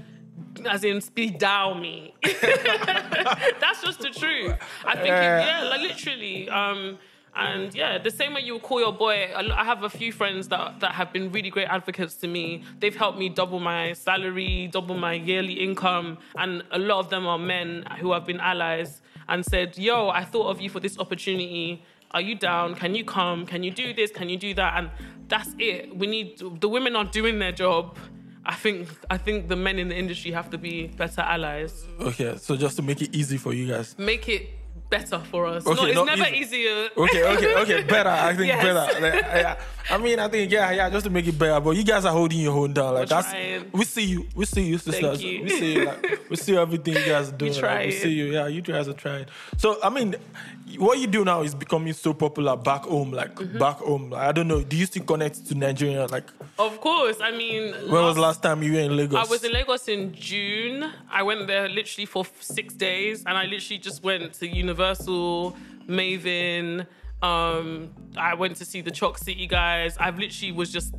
as 0.68 0.84
in 0.84 1.00
speed 1.00 1.38
dial 1.38 1.74
me. 1.74 2.14
That's 2.22 3.82
just 3.82 4.00
the 4.00 4.10
truth. 4.10 4.56
I 4.84 4.94
think, 4.94 5.08
yeah, 5.08 5.68
like 5.70 5.80
literally. 5.80 6.48
Um, 6.48 6.98
and 7.34 7.74
yeah, 7.74 7.98
the 7.98 8.10
same 8.10 8.34
way 8.34 8.40
you 8.40 8.54
would 8.54 8.62
call 8.62 8.80
your 8.80 8.92
boy. 8.92 9.32
I 9.34 9.64
have 9.64 9.84
a 9.84 9.90
few 9.90 10.12
friends 10.12 10.48
that, 10.48 10.80
that 10.80 10.92
have 10.92 11.12
been 11.12 11.30
really 11.30 11.50
great 11.50 11.68
advocates 11.68 12.14
to 12.16 12.28
me. 12.28 12.64
They've 12.80 12.94
helped 12.94 13.18
me 13.18 13.28
double 13.28 13.60
my 13.60 13.92
salary, 13.92 14.68
double 14.70 14.96
my 14.96 15.14
yearly 15.14 15.54
income. 15.54 16.18
And 16.36 16.64
a 16.72 16.78
lot 16.78 16.98
of 16.98 17.10
them 17.10 17.26
are 17.26 17.38
men 17.38 17.84
who 18.00 18.12
have 18.12 18.26
been 18.26 18.40
allies 18.40 19.00
and 19.28 19.44
said, 19.44 19.78
Yo, 19.78 20.08
I 20.08 20.24
thought 20.24 20.48
of 20.48 20.60
you 20.60 20.68
for 20.68 20.80
this 20.80 20.98
opportunity. 20.98 21.84
Are 22.12 22.20
you 22.20 22.34
down? 22.34 22.74
Can 22.74 22.94
you 22.94 23.04
come? 23.04 23.46
Can 23.46 23.62
you 23.62 23.70
do 23.70 23.94
this? 23.94 24.10
Can 24.10 24.28
you 24.28 24.36
do 24.36 24.52
that? 24.54 24.76
And 24.76 24.90
that's 25.28 25.54
it. 25.58 25.96
We 25.96 26.06
need 26.06 26.42
the 26.60 26.68
women 26.68 26.96
are 26.96 27.04
doing 27.04 27.38
their 27.38 27.52
job. 27.52 27.96
I 28.44 28.54
think 28.54 28.88
I 29.10 29.16
think 29.16 29.48
the 29.48 29.56
men 29.56 29.78
in 29.78 29.88
the 29.88 29.96
industry 29.96 30.32
have 30.32 30.50
to 30.50 30.58
be 30.58 30.88
better 30.88 31.20
allies. 31.20 31.86
Okay, 32.00 32.36
so 32.36 32.56
just 32.56 32.76
to 32.76 32.82
make 32.82 33.00
it 33.00 33.14
easy 33.14 33.36
for 33.36 33.52
you 33.52 33.68
guys. 33.68 33.94
Make 33.98 34.28
it 34.28 34.48
better 34.90 35.18
for 35.30 35.46
us. 35.46 35.66
Okay, 35.66 35.94
no, 35.94 36.02
it's 36.04 36.18
never 36.18 36.28
easy. 36.34 36.56
easier. 36.56 36.88
Okay, 36.96 37.24
okay, 37.24 37.54
okay, 37.62 37.82
better. 37.84 38.08
I 38.10 38.34
think 38.34 38.48
Yes. 38.48 38.62
better. 38.64 39.00
Like, 39.00 39.14
yeah. 39.22 39.56
I 39.90 39.98
mean, 39.98 40.18
I 40.18 40.28
think 40.28 40.50
yeah, 40.52 40.70
yeah, 40.72 40.90
just 40.90 41.04
to 41.06 41.10
make 41.10 41.26
it 41.26 41.38
better. 41.38 41.60
But 41.60 41.70
you 41.76 41.84
guys 41.84 42.04
are 42.04 42.12
holding 42.12 42.38
your 42.40 42.56
own 42.56 42.72
down. 42.72 42.94
Like 42.94 43.02
We're 43.02 43.06
that's 43.06 43.30
trying. 43.30 43.70
we 43.72 43.84
see 43.84 44.04
you, 44.04 44.26
we 44.34 44.44
see 44.44 44.62
you, 44.62 44.78
sisters. 44.78 45.22
you. 45.22 45.42
We 45.44 45.48
see 45.50 45.72
you. 45.74 45.84
Like, 45.86 46.30
we 46.30 46.36
see 46.36 46.56
everything 46.56 46.94
you 46.94 47.06
guys 47.06 47.28
are 47.32 47.36
doing. 47.36 47.54
like, 47.60 47.86
we 47.86 47.92
see 47.92 48.10
you. 48.10 48.26
Yeah, 48.26 48.46
you 48.48 48.62
guys 48.62 48.88
are 48.88 48.92
trying. 48.94 49.26
So 49.56 49.78
I 49.82 49.88
mean, 49.90 50.14
what 50.78 50.98
you 50.98 51.06
do 51.06 51.24
now 51.24 51.42
is 51.42 51.54
becoming 51.54 51.92
so 51.92 52.12
popular 52.12 52.56
back 52.56 52.82
home. 52.82 53.12
Like 53.12 53.34
Mm-hmm. 53.34 53.58
back 53.58 53.76
home. 53.78 54.10
Like, 54.10 54.22
I 54.28 54.32
don't 54.32 54.48
know. 54.48 54.62
Do 54.62 54.76
you 54.76 54.86
still 54.86 55.04
connect 55.04 55.46
to 55.48 55.54
Nigeria? 55.54 56.06
Like 56.06 56.24
Of 56.60 56.80
course. 56.80 57.16
I 57.22 57.30
mean, 57.30 57.72
when 57.72 58.04
was 58.04 58.16
the 58.16 58.20
last 58.20 58.42
time 58.42 58.62
you 58.62 58.74
were 58.74 58.80
in 58.80 58.94
Lagos? 58.94 59.26
I 59.26 59.30
was 59.30 59.42
in 59.44 59.52
Lagos 59.52 59.88
in 59.88 60.12
June. 60.12 60.92
I 61.10 61.22
went 61.22 61.46
there 61.46 61.68
literally 61.68 62.04
for 62.04 62.26
six 62.40 62.74
days, 62.74 63.24
and 63.24 63.38
I 63.38 63.46
literally 63.46 63.78
just 63.78 64.02
went 64.02 64.34
to 64.34 64.46
Universal, 64.46 65.56
Mavin. 65.88 66.86
Um, 67.22 67.90
I 68.16 68.34
went 68.34 68.56
to 68.56 68.66
see 68.66 68.82
the 68.82 68.90
Chalk 68.90 69.16
City 69.16 69.46
guys. 69.46 69.96
I've 69.98 70.18
literally 70.18 70.52
was 70.52 70.70
just 70.70 70.94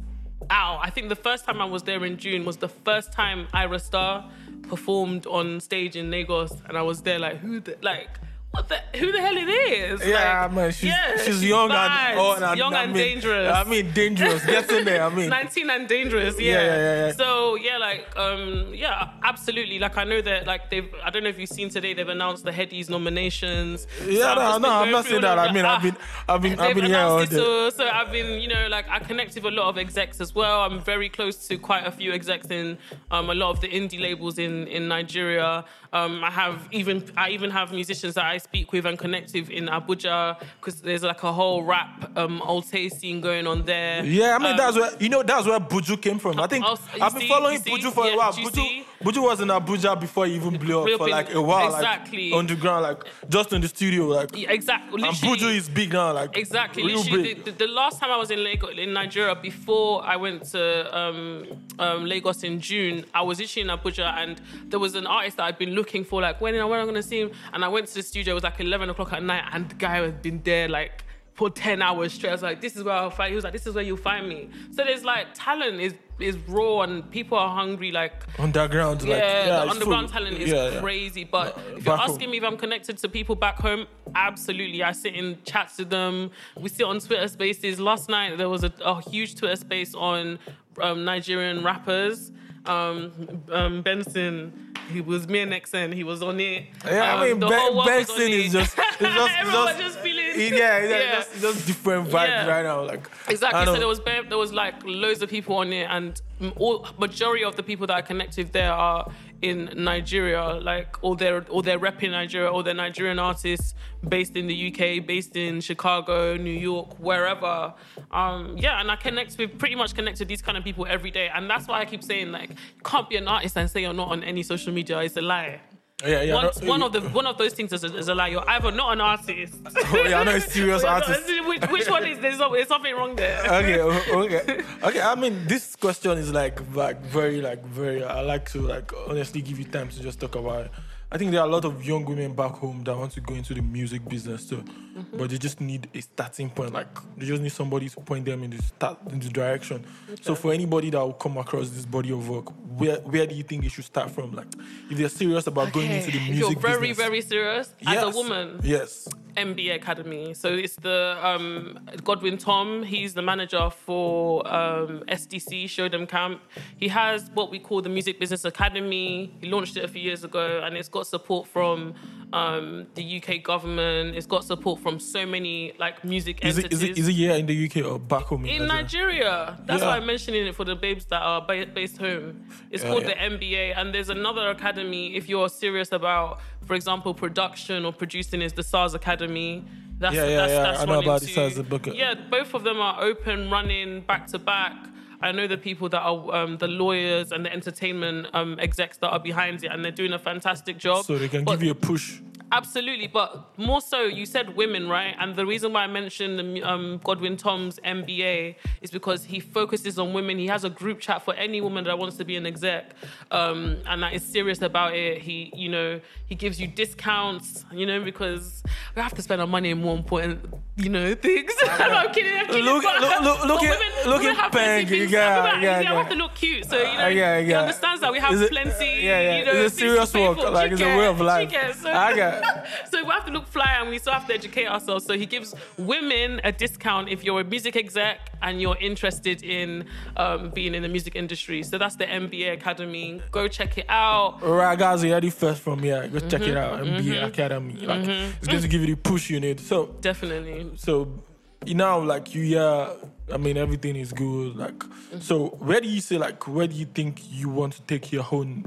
out. 0.49 0.79
I 0.81 0.89
think 0.89 1.09
the 1.09 1.15
first 1.15 1.45
time 1.45 1.61
I 1.61 1.65
was 1.65 1.83
there 1.83 2.03
in 2.05 2.17
June 2.17 2.43
was 2.43 2.57
the 2.57 2.69
first 2.69 3.13
time 3.13 3.47
Ayra 3.53 3.79
Starr 3.79 4.29
performed 4.63 5.27
on 5.27 5.59
stage 5.59 5.95
in 5.95 6.09
Lagos, 6.09 6.53
and 6.67 6.75
I 6.77 6.81
was 6.81 7.01
there 7.03 7.19
like, 7.19 7.37
who 7.37 7.59
the 7.59 7.77
like. 7.83 8.19
What 8.51 8.67
the? 8.67 8.77
Who 8.99 9.13
the 9.13 9.21
hell 9.21 9.37
it 9.37 9.47
is? 9.47 10.05
Yeah, 10.05 10.41
Like, 10.43 10.51
man, 10.53 10.71
she's, 10.71 10.89
yeah, 10.89 11.15
she's, 11.23 11.41
young 11.41 11.69
bad, 11.69 12.11
and, 12.11 12.19
oh, 12.19 12.33
and 12.49 12.57
young 12.57 12.73
I 12.73 12.83
and 12.83 12.91
mean- 12.93 13.01
dangerous. 13.01 13.55
I 13.55 13.63
mean, 13.63 13.91
dangerous. 13.91 14.45
Get 14.45 14.69
in 14.71 14.83
there. 14.83 15.03
I 15.03 15.09
mean, 15.09 15.29
19 15.41 15.69
and 15.69 15.87
dangerous 15.87 16.37
yeah. 16.37 16.53
Yeah, 16.55 16.61
yeah, 16.65 17.05
yeah. 17.07 17.11
so 17.13 17.55
yeah 17.55 17.77
like 17.77 18.05
um 18.17 18.71
yeah 18.73 19.11
absolutely 19.23 19.79
like 19.79 19.95
i 19.97 20.03
know 20.03 20.21
that 20.21 20.45
like 20.45 20.69
they've 20.69 20.89
i 21.03 21.09
don't 21.09 21.23
know 21.23 21.29
if 21.29 21.39
you've 21.39 21.49
seen 21.49 21.69
today 21.69 21.93
they've 21.93 22.07
announced 22.09 22.43
the 22.43 22.51
headies 22.51 22.89
nominations 22.89 23.87
Yeah, 24.05 24.33
So 24.33 24.35
no, 24.35 24.57
no, 24.57 24.69
I'm 24.81 24.91
not 24.91 25.05
saying 25.05 25.21
that. 25.21 25.37
of 25.37 25.49
I 25.49 25.53
mean, 25.53 25.65
I've 25.65 25.81
been, 25.81 25.97
I've 26.27 26.41
been, 26.41 26.59
I've 26.59 26.75
been 26.75 26.85
here 26.85 26.97
all 26.97 27.25
day. 27.25 27.35
so, 27.35 27.69
so 27.69 27.87
I've 27.87 28.11
been, 28.11 28.41
you 28.41 28.49
know, 28.49 28.67
like 28.69 28.89
I 28.89 28.99
connect 28.99 29.35
with 29.35 29.45
a 29.45 29.51
lot 29.51 29.69
of 29.69 29.77
execs 29.77 30.19
as 30.19 30.35
well. 30.35 30.61
I'm 30.63 30.81
very 30.81 31.07
close 31.09 31.47
to 31.47 31.57
quite 31.57 31.85
a 31.87 31.91
few 31.91 32.11
execs 32.11 32.47
in 32.47 32.77
um, 33.11 33.29
a 33.29 33.33
lot 33.33 33.51
of 33.51 33.61
the 33.61 33.69
indie 33.69 34.01
labels 34.01 34.37
in 34.37 34.67
in 34.67 34.87
Nigeria. 34.89 35.63
Um, 35.93 36.23
I 36.23 36.31
have 36.31 36.67
even 36.71 37.03
I 37.17 37.29
even 37.29 37.49
have 37.51 37.71
musicians 37.71 38.15
that 38.15 38.25
I 38.25 38.37
speak 38.41 38.71
with 38.73 38.85
and 38.85 38.97
connect 38.97 39.33
with 39.33 39.49
in 39.49 39.65
Abuja 39.67 40.39
because 40.59 40.81
there's 40.81 41.03
like 41.03 41.23
a 41.23 41.31
whole 41.31 41.63
rap 41.63 42.11
um, 42.17 42.41
Alte 42.41 42.89
scene 42.89 43.21
going 43.21 43.47
on 43.47 43.63
there. 43.63 44.03
Yeah, 44.03 44.35
I 44.35 44.39
mean 44.39 44.51
Um, 44.51 44.57
that's 44.57 44.77
where 44.77 44.91
you 44.99 45.09
know 45.09 45.23
that's 45.23 45.45
where 45.47 45.59
Buju 45.59 46.01
came 46.01 46.19
from. 46.19 46.39
I 46.39 46.47
think 46.47 46.65
I've 46.65 47.13
been 47.13 47.21
see, 47.21 47.27
following 47.27 47.59
see? 47.59 47.71
Buju 47.71 47.91
for 47.93 48.05
Yeah, 48.05 48.13
a 48.13 48.17
while. 48.17 48.33
Buju, 48.33 48.53
see? 48.55 48.85
Buju 49.01 49.23
was 49.23 49.41
in 49.41 49.47
Abuja 49.47 49.99
before 49.99 50.25
he 50.27 50.35
even 50.35 50.57
blew 50.57 50.81
up 50.81 50.97
for 50.97 51.09
like 51.09 51.33
a 51.33 51.41
while, 51.41 51.73
exactly. 51.73 52.29
like 52.29 52.39
on 52.39 52.47
the 52.47 52.55
ground, 52.55 52.83
like 52.83 53.03
just 53.29 53.51
in 53.53 53.61
the 53.61 53.67
studio, 53.67 54.05
like. 54.05 54.35
Yeah, 54.35 54.51
exactly. 54.51 55.03
And 55.03 55.15
Buju 55.15 55.55
is 55.55 55.69
big 55.69 55.93
now, 55.93 56.13
like 56.13 56.37
Exactly. 56.37 56.83
real 56.83 56.99
Literally, 56.99 57.33
big. 57.33 57.43
the, 57.45 57.51
the, 57.51 57.67
last 57.67 57.99
time 57.99 58.11
I 58.11 58.17
was 58.17 58.31
in 58.31 58.43
Lagos, 58.43 58.77
in 58.77 58.93
Nigeria, 58.93 59.35
before 59.35 60.03
I 60.03 60.15
went 60.15 60.43
to 60.51 60.97
um, 60.97 61.47
um, 61.79 62.05
Lagos 62.05 62.43
in 62.43 62.59
June, 62.59 63.05
I 63.13 63.21
was 63.21 63.39
literally 63.39 63.69
in 63.69 63.77
Abuja, 63.77 64.13
and 64.17 64.41
there 64.65 64.79
was 64.79 64.95
an 64.95 65.07
artist 65.07 65.37
that 65.37 65.43
I'd 65.43 65.57
been 65.57 65.71
looking 65.71 66.03
for, 66.03 66.21
like 66.21 66.39
when, 66.41 66.53
when 66.53 66.63
am 66.63 66.71
I 66.71 66.83
going 66.83 66.95
to 66.95 67.03
see 67.03 67.21
him? 67.21 67.31
And 67.53 67.65
I 67.65 67.67
went 67.67 67.87
to 67.87 67.95
the 67.95 68.03
studio. 68.03 68.33
It 68.33 68.35
was 68.35 68.43
like 68.43 68.59
11 68.59 68.89
o'clock 68.89 69.13
at 69.13 69.23
night, 69.23 69.45
and 69.51 69.69
the 69.69 69.75
guy 69.75 69.95
had 69.97 70.21
been 70.21 70.41
there 70.43 70.67
like 70.67 71.03
for 71.41 71.49
10 71.49 71.81
hours 71.81 72.13
straight. 72.13 72.29
I 72.29 72.33
was 72.33 72.43
like, 72.43 72.61
"This 72.61 72.75
is 72.75 72.83
where 72.83 72.93
I'll 72.93 73.09
find." 73.09 73.29
He 73.31 73.35
was 73.35 73.43
like, 73.43 73.53
"This 73.53 73.65
is 73.65 73.73
where 73.73 73.83
you'll 73.83 73.97
find 73.97 74.29
me." 74.29 74.47
So 74.69 74.83
there's 74.83 75.03
like 75.03 75.25
talent 75.33 75.79
is 75.81 75.95
is 76.19 76.37
raw, 76.47 76.81
and 76.81 77.09
people 77.09 77.35
are 77.35 77.49
hungry. 77.49 77.91
Like 77.91 78.13
underground, 78.37 79.01
like 79.01 79.09
yeah, 79.09 79.47
yeah, 79.47 79.65
the 79.65 79.71
underground 79.71 80.09
talent 80.09 80.37
is 80.37 80.51
yeah, 80.51 80.69
yeah. 80.69 80.79
crazy. 80.79 81.23
But 81.23 81.57
if 81.75 81.83
you're 81.83 81.97
asking 81.97 82.19
home. 82.19 82.31
me 82.31 82.37
if 82.37 82.43
I'm 82.43 82.57
connected 82.57 82.99
to 82.99 83.09
people 83.09 83.33
back 83.33 83.57
home, 83.57 83.87
absolutely. 84.13 84.83
I 84.83 84.91
sit 84.91 85.15
in 85.15 85.39
chats 85.43 85.79
with 85.79 85.89
them. 85.89 86.29
We 86.55 86.69
sit 86.69 86.85
on 86.85 86.99
Twitter 86.99 87.27
spaces. 87.27 87.79
Last 87.79 88.07
night 88.07 88.37
there 88.37 88.49
was 88.49 88.63
a, 88.63 88.71
a 88.85 89.01
huge 89.09 89.33
Twitter 89.33 89.55
space 89.55 89.95
on 89.95 90.37
um, 90.79 91.03
Nigerian 91.05 91.63
rappers. 91.63 92.31
Um, 92.65 93.11
um, 93.51 93.81
Benson, 93.81 94.73
he 94.91 95.01
was 95.01 95.27
me 95.27 95.39
and 95.39 95.51
XN. 95.51 95.93
He 95.93 96.03
was 96.03 96.21
on 96.21 96.39
it. 96.39 96.65
Yeah, 96.85 97.15
I 97.15 97.23
Um, 97.23 97.29
mean, 97.29 97.39
the 97.39 97.47
ben, 97.47 97.85
Benson 97.85 98.21
is 98.31 98.51
just, 98.53 98.77
it's 98.77 98.97
just, 98.99 99.31
Everyone 99.39 99.67
just, 99.67 99.79
just 99.79 99.99
feeling. 99.99 100.53
yeah, 100.53 100.83
yeah, 100.87 101.15
Just, 101.15 101.41
just 101.41 101.67
different 101.67 102.09
vibes 102.09 102.27
Yeah. 102.27 102.47
right 102.47 102.63
now, 102.63 102.85
like 102.85 103.09
Exactly. 103.27 103.61
I 103.61 103.65
So 103.65 103.75
there 103.77 103.87
was 103.87 103.99
there 104.01 104.37
was 104.37 104.53
like 104.53 104.75
loads 104.85 105.21
of 105.21 105.29
people 105.29 105.55
on 105.57 105.73
it, 105.73 105.87
and 105.89 106.21
all 106.57 106.87
majority 106.99 107.43
of 107.43 107.55
the 107.55 107.63
people 107.63 107.87
that 107.87 107.95
I 107.97 108.01
connect 108.01 108.37
with 108.37 108.51
there 108.51 108.71
are 108.71 109.09
in 109.41 109.71
Nigeria, 109.75 110.53
like 110.61 111.03
or 111.03 111.15
they're 111.15 111.45
or 111.49 111.63
they're 111.63 111.79
repping 111.79 112.11
Nigeria, 112.11 112.49
or 112.49 112.63
they're 112.63 112.73
Nigerian 112.73 113.19
artists 113.19 113.73
based 114.07 114.35
in 114.35 114.47
the 114.47 114.67
UK, 114.67 115.05
based 115.05 115.35
in 115.35 115.61
Chicago, 115.61 116.35
New 116.37 116.51
York, 116.51 116.99
wherever. 116.99 117.73
Um, 118.11 118.55
yeah, 118.57 118.79
and 118.79 118.91
I 118.91 118.95
connect 118.95 119.37
with 119.37 119.57
pretty 119.57 119.75
much 119.75 119.95
connect 119.95 120.19
with 120.19 120.27
these 120.27 120.41
kind 120.41 120.57
of 120.57 120.63
people 120.63 120.85
every 120.87 121.11
day, 121.11 121.29
and 121.33 121.49
that's 121.49 121.67
why 121.67 121.79
I 121.79 121.85
keep 121.85 122.03
saying 122.03 122.31
like 122.31 122.49
you 122.49 122.83
can't 122.83 123.09
be 123.09 123.17
an 123.17 123.27
artist 123.27 123.57
and 123.57 123.69
say 123.69 123.81
you're 123.81 123.93
not 123.93 124.09
on 124.09 124.23
any 124.23 124.43
social 124.43 124.73
media. 124.73 124.99
It's 124.99 125.17
a 125.17 125.21
lie. 125.21 125.61
Yeah, 126.05 126.21
yeah. 126.21 126.33
one, 126.33 126.45
no- 126.61 126.67
one 126.67 126.83
of 126.83 126.93
the 126.93 127.01
one 127.01 127.27
of 127.27 127.37
those 127.37 127.53
things 127.53 127.73
is 127.73 127.83
a, 127.83 127.95
is 127.95 128.07
a 128.07 128.15
lie. 128.15 128.27
You're 128.29 128.49
either 128.49 128.71
not 128.71 128.93
an 128.93 129.01
artist. 129.01 129.55
oh, 129.75 130.05
yeah, 130.07 130.19
I 130.19 130.23
know 130.23 130.35
a 130.35 130.41
serious 130.41 130.83
artist. 130.95 131.21
which, 131.47 131.61
which 131.69 131.89
one 131.89 132.05
is 132.05 132.19
there's, 132.19 132.37
there's 132.37 132.67
something 132.67 132.95
wrong 132.95 133.15
there. 133.15 133.39
okay, 133.45 133.79
okay, 133.81 134.63
okay. 134.83 135.01
I 135.01 135.15
mean, 135.15 135.47
this 135.47 135.75
question 135.75 136.17
is 136.17 136.31
like, 136.31 136.59
like 136.75 137.01
very, 137.01 137.41
like 137.41 137.63
very. 137.65 138.03
I 138.03 138.21
like 138.21 138.49
to 138.51 138.61
like 138.61 138.91
honestly 139.07 139.41
give 139.41 139.59
you 139.59 139.65
time 139.65 139.89
to 139.89 140.01
just 140.01 140.19
talk 140.19 140.35
about 140.35 140.65
it. 140.65 140.71
I 141.13 141.17
think 141.17 141.31
there 141.31 141.41
are 141.41 141.47
a 141.47 141.51
lot 141.51 141.65
of 141.65 141.85
young 141.85 142.05
women 142.05 142.33
back 142.33 142.51
home 142.53 142.83
that 142.85 142.95
want 142.97 143.11
to 143.13 143.21
go 143.21 143.33
into 143.33 143.53
the 143.53 143.61
music 143.61 144.07
business 144.07 144.47
too, 144.47 144.63
Mm-hmm. 144.91 145.17
but 145.19 145.29
they 145.29 145.37
just 145.37 145.61
need 145.61 145.87
a 145.93 146.01
starting 146.01 146.49
point. 146.49 146.73
Like 146.73 146.87
they 147.15 147.25
just 147.25 147.41
need 147.41 147.53
somebody 147.53 147.87
to 147.87 148.01
point 148.01 148.25
them 148.25 148.43
in 148.43 148.49
the 148.49 148.61
start 148.61 148.97
in 149.09 149.21
the 149.21 149.29
direction. 149.29 149.85
So 150.19 150.35
for 150.35 150.51
anybody 150.51 150.89
that 150.89 150.99
will 150.99 151.13
come 151.13 151.37
across 151.37 151.69
this 151.69 151.85
body 151.85 152.11
of 152.11 152.27
work, 152.27 152.49
where 152.77 152.97
where 152.97 153.25
do 153.25 153.33
you 153.33 153.43
think 153.43 153.63
they 153.63 153.69
should 153.69 153.85
start 153.85 154.11
from? 154.11 154.33
Like 154.33 154.47
if 154.89 154.97
they're 154.97 155.07
serious 155.07 155.47
about 155.47 155.71
going 155.71 155.89
into 155.91 156.11
the 156.11 156.19
music. 156.19 156.43
If 156.43 156.51
You're 156.51 156.59
very, 156.59 156.87
business. 156.89 156.97
very 157.07 157.21
serious 157.21 157.73
as 157.87 158.03
a 158.03 158.09
woman. 158.09 158.59
Yes. 158.63 159.07
MBA 159.37 159.75
Academy. 159.75 160.33
So 160.33 160.49
it's 160.53 160.75
the 160.75 161.17
um, 161.25 161.79
Godwin 162.03 162.37
Tom. 162.37 162.83
He's 162.83 163.13
the 163.13 163.21
manager 163.21 163.69
for 163.69 164.45
um, 164.53 165.05
SDC 165.07 165.69
Show 165.69 165.87
Dem 165.87 166.05
Camp. 166.05 166.41
He 166.75 166.89
has 166.89 167.31
what 167.33 167.49
we 167.49 167.59
call 167.59 167.81
the 167.81 167.87
Music 167.87 168.19
Business 168.19 168.43
Academy. 168.43 169.31
He 169.39 169.47
launched 169.49 169.77
it 169.77 169.85
a 169.85 169.87
few 169.87 170.01
years 170.01 170.25
ago, 170.25 170.59
and 170.65 170.75
it's 170.75 170.89
got 170.89 171.00
support 171.05 171.47
from 171.47 171.93
um, 172.33 172.87
the 172.95 173.21
UK 173.21 173.43
government. 173.43 174.15
It's 174.15 174.25
got 174.25 174.43
support 174.43 174.79
from 174.79 174.99
so 174.99 175.25
many 175.25 175.73
like 175.79 176.03
music 176.03 176.43
Is 176.45 176.57
it, 176.57 176.65
entities. 176.65 176.81
is 176.83 176.89
it 176.89 176.97
is 176.99 177.07
it 177.09 177.13
here 177.13 177.33
in 177.33 177.45
the 177.45 177.65
UK 177.65 177.85
or 177.85 177.99
back 177.99 178.23
home 178.23 178.45
in 178.45 178.67
Nigeria. 178.67 179.57
That's 179.65 179.81
Yeah. 179.81 179.87
why 179.89 179.97
I'm 179.97 180.05
mentioning 180.05 180.47
it 180.47 180.55
for 180.55 180.63
the 180.65 180.75
babes 180.75 181.05
that 181.05 181.21
are 181.21 181.41
ba- 181.45 181.67
based 181.73 181.97
home. 181.97 182.45
It's 182.69 182.83
Yeah, 182.83 182.89
called 182.89 183.03
yeah. 183.03 183.09
the 183.29 183.35
MBA, 183.37 183.73
and 183.77 183.93
there's 183.93 184.09
another 184.09 184.49
academy 184.49 185.15
if 185.15 185.27
you're 185.27 185.49
serious 185.49 185.91
about, 185.91 186.39
for 186.65 186.75
example, 186.75 187.13
production 187.13 187.83
or 187.85 187.91
producing. 187.91 188.41
Is 188.41 188.53
the 188.53 188.61
Sarz 188.63 188.93
Academy. 188.95 189.65
That's, 189.99 190.15
Yeah, 190.15 190.25
yeah, 190.27 190.35
that's, 190.37 190.51
yeah. 190.51 190.63
That's 190.63 190.79
I 190.81 190.85
know 190.85 190.99
about 191.01 191.21
the. 191.21 191.27
Sarz 191.27 191.69
book. 191.69 191.85
Yeah, 191.87 192.15
both 192.29 192.53
of 192.55 192.63
them 192.63 192.79
are 192.79 193.03
open, 193.03 193.51
running 193.51 194.01
back 194.01 194.25
to 194.27 194.39
back. 194.39 194.75
I 195.21 195.31
know 195.31 195.47
the 195.47 195.57
people 195.57 195.89
that 195.89 196.01
are 196.01 196.33
um, 196.35 196.57
the 196.57 196.67
lawyers 196.67 197.31
and 197.31 197.45
the 197.45 197.51
entertainment 197.53 198.27
um, 198.33 198.57
execs 198.59 198.97
that 198.97 199.09
are 199.09 199.19
behind 199.19 199.63
it, 199.63 199.71
and 199.71 199.83
they're 199.83 199.91
doing 199.91 200.13
a 200.13 200.19
fantastic 200.19 200.77
job. 200.77 201.05
So 201.05 201.17
they 201.17 201.29
can 201.29 201.43
But- 201.43 201.53
give 201.53 201.63
you 201.63 201.71
a 201.71 201.75
push. 201.75 202.19
Absolutely, 202.53 203.07
but 203.07 203.57
more 203.57 203.79
so, 203.79 204.01
you 204.01 204.25
said 204.25 204.57
women, 204.57 204.89
right? 204.89 205.15
And 205.17 205.37
the 205.37 205.45
reason 205.45 205.71
why 205.71 205.83
I 205.85 205.87
mentioned 205.87 206.61
um, 206.65 206.99
Godwin 207.01 207.37
Tom's 207.37 207.79
MBA 207.79 208.55
is 208.81 208.91
because 208.91 209.23
he 209.23 209.39
focuses 209.39 209.97
on 209.97 210.11
women. 210.11 210.37
He 210.37 210.47
has 210.47 210.65
a 210.65 210.69
group 210.69 210.99
chat 210.99 211.23
for 211.23 211.33
any 211.35 211.61
woman 211.61 211.85
that 211.85 211.97
wants 211.97 212.17
to 212.17 212.25
be 212.25 212.35
an 212.35 212.45
exec, 212.45 212.91
um, 213.31 213.77
and 213.85 214.03
that 214.03 214.11
is 214.11 214.23
serious 214.25 214.61
about 214.61 214.93
it. 214.95 215.21
He, 215.21 215.53
you 215.55 215.69
know, 215.69 216.01
he 216.25 216.35
gives 216.35 216.59
you 216.59 216.67
discounts, 216.67 217.63
you 217.71 217.85
know, 217.85 218.01
because 218.03 218.63
we 218.97 219.01
have 219.01 219.13
to 219.13 219.21
spend 219.21 219.39
our 219.39 219.47
money 219.47 219.71
on 219.71 219.79
more 219.81 219.95
important, 219.95 220.43
you 220.75 220.89
know, 220.89 221.15
things. 221.15 221.53
I'm 221.63 222.13
kidding. 222.13 222.37
I'm 222.37 222.47
kidding. 222.47 222.65
Look- 222.65 222.83
look- 222.83 223.21
look- 223.21 223.45
look 223.45 223.63
at- 223.63 223.79
women, 223.79 224.00
look 224.05 224.19
women 224.21 224.31
at 224.31 224.37
have 224.37 224.51
plenty 224.51 224.85
Peng. 224.85 224.87
things- 224.87 225.11
Yeah, 225.11 225.43
women- 225.43 225.61
yeah, 225.61 225.77
I 225.77 225.81
yeah. 225.81 225.93
have 225.97 226.09
to 226.09 226.15
look 226.15 226.35
cute, 226.35 226.69
so 226.69 226.77
you 226.77 226.83
know, 226.83 227.05
Uh, 227.05 227.07
yeah, 227.07 227.39
he 227.41 227.53
understands 227.53 228.01
that 228.01 228.11
we 228.11 228.19
have 228.19 228.41
it- 228.41 228.51
plenty. 228.51 229.01
yeah, 229.03 229.21
yeah. 229.21 229.37
You 229.39 229.45
know, 229.45 229.51
It's 229.53 229.75
a 229.75 229.77
serious 229.77 230.13
work, 230.13 230.37
like, 230.51 230.71
it's 230.71 230.81
a 230.81 230.85
way 230.85 231.07
of 231.07 231.19
life. 231.21 231.51
So, 231.81 231.91
I 231.91 232.13
get- 232.13 232.67
so 232.91 233.03
we 233.03 233.09
have 233.11 233.25
to 233.25 233.31
look 233.31 233.47
fly 233.47 233.77
and 233.79 233.89
we 233.89 233.97
still 233.99 234.13
have 234.13 234.27
to 234.27 234.33
educate 234.33 234.67
ourselves. 234.67 235.05
So 235.05 235.13
he 235.17 235.25
gives 235.25 235.53
women 235.77 236.41
a 236.43 236.51
discount 236.51 237.09
if 237.09 237.23
you're 237.23 237.41
a 237.41 237.43
music 237.43 237.75
exec 237.75 238.19
and 238.41 238.61
you're 238.61 238.77
interested 238.79 239.43
in 239.43 239.85
um, 240.17 240.49
being 240.51 240.73
in 240.75 240.81
the 240.83 240.89
music 240.89 241.15
industry. 241.15 241.63
So 241.63 241.77
that's 241.77 241.95
the 241.95 242.05
MBA 242.05 242.53
Academy. 242.53 243.21
Go 243.31 243.47
check 243.47 243.77
it 243.77 243.85
out. 243.89 244.41
Alright, 244.43 244.77
guys, 244.79 245.03
you 245.03 245.11
ready 245.13 245.29
first 245.29 245.61
from 245.61 245.79
here? 245.83 246.07
Go 246.07 246.19
check 246.19 246.41
Mm-hmm. 246.41 246.49
it 246.51 246.57
out. 246.57 246.79
MBA 246.85 247.23
Academy. 247.27 247.73
Like, 247.85 248.07
it's 248.07 248.47
going 248.47 248.61
to 248.61 248.67
give 248.67 248.81
you 248.81 248.95
the 248.95 249.01
push 249.01 249.29
you 249.29 249.39
need. 249.39 249.59
So, 249.59 249.95
Definitely. 250.01 250.71
so 250.77 251.23
you 251.65 251.75
know, 251.75 251.99
like 251.99 252.33
you, 252.33 252.41
yeah. 252.41 252.89
I 253.33 253.37
mean, 253.37 253.57
everything 253.57 253.95
is 253.95 254.13
good. 254.13 254.55
Like, 254.55 254.73
Mm-hmm. 254.79 255.19
so 255.19 255.47
where 255.59 255.81
do 255.81 255.87
you 255.87 256.01
say, 256.01 256.17
like, 256.17 256.47
where 256.47 256.67
do 256.67 256.75
you 256.75 256.85
think 256.85 257.21
you 257.29 257.49
want 257.49 257.73
to 257.73 257.81
take 257.83 258.11
your 258.11 258.25
own 258.31 258.65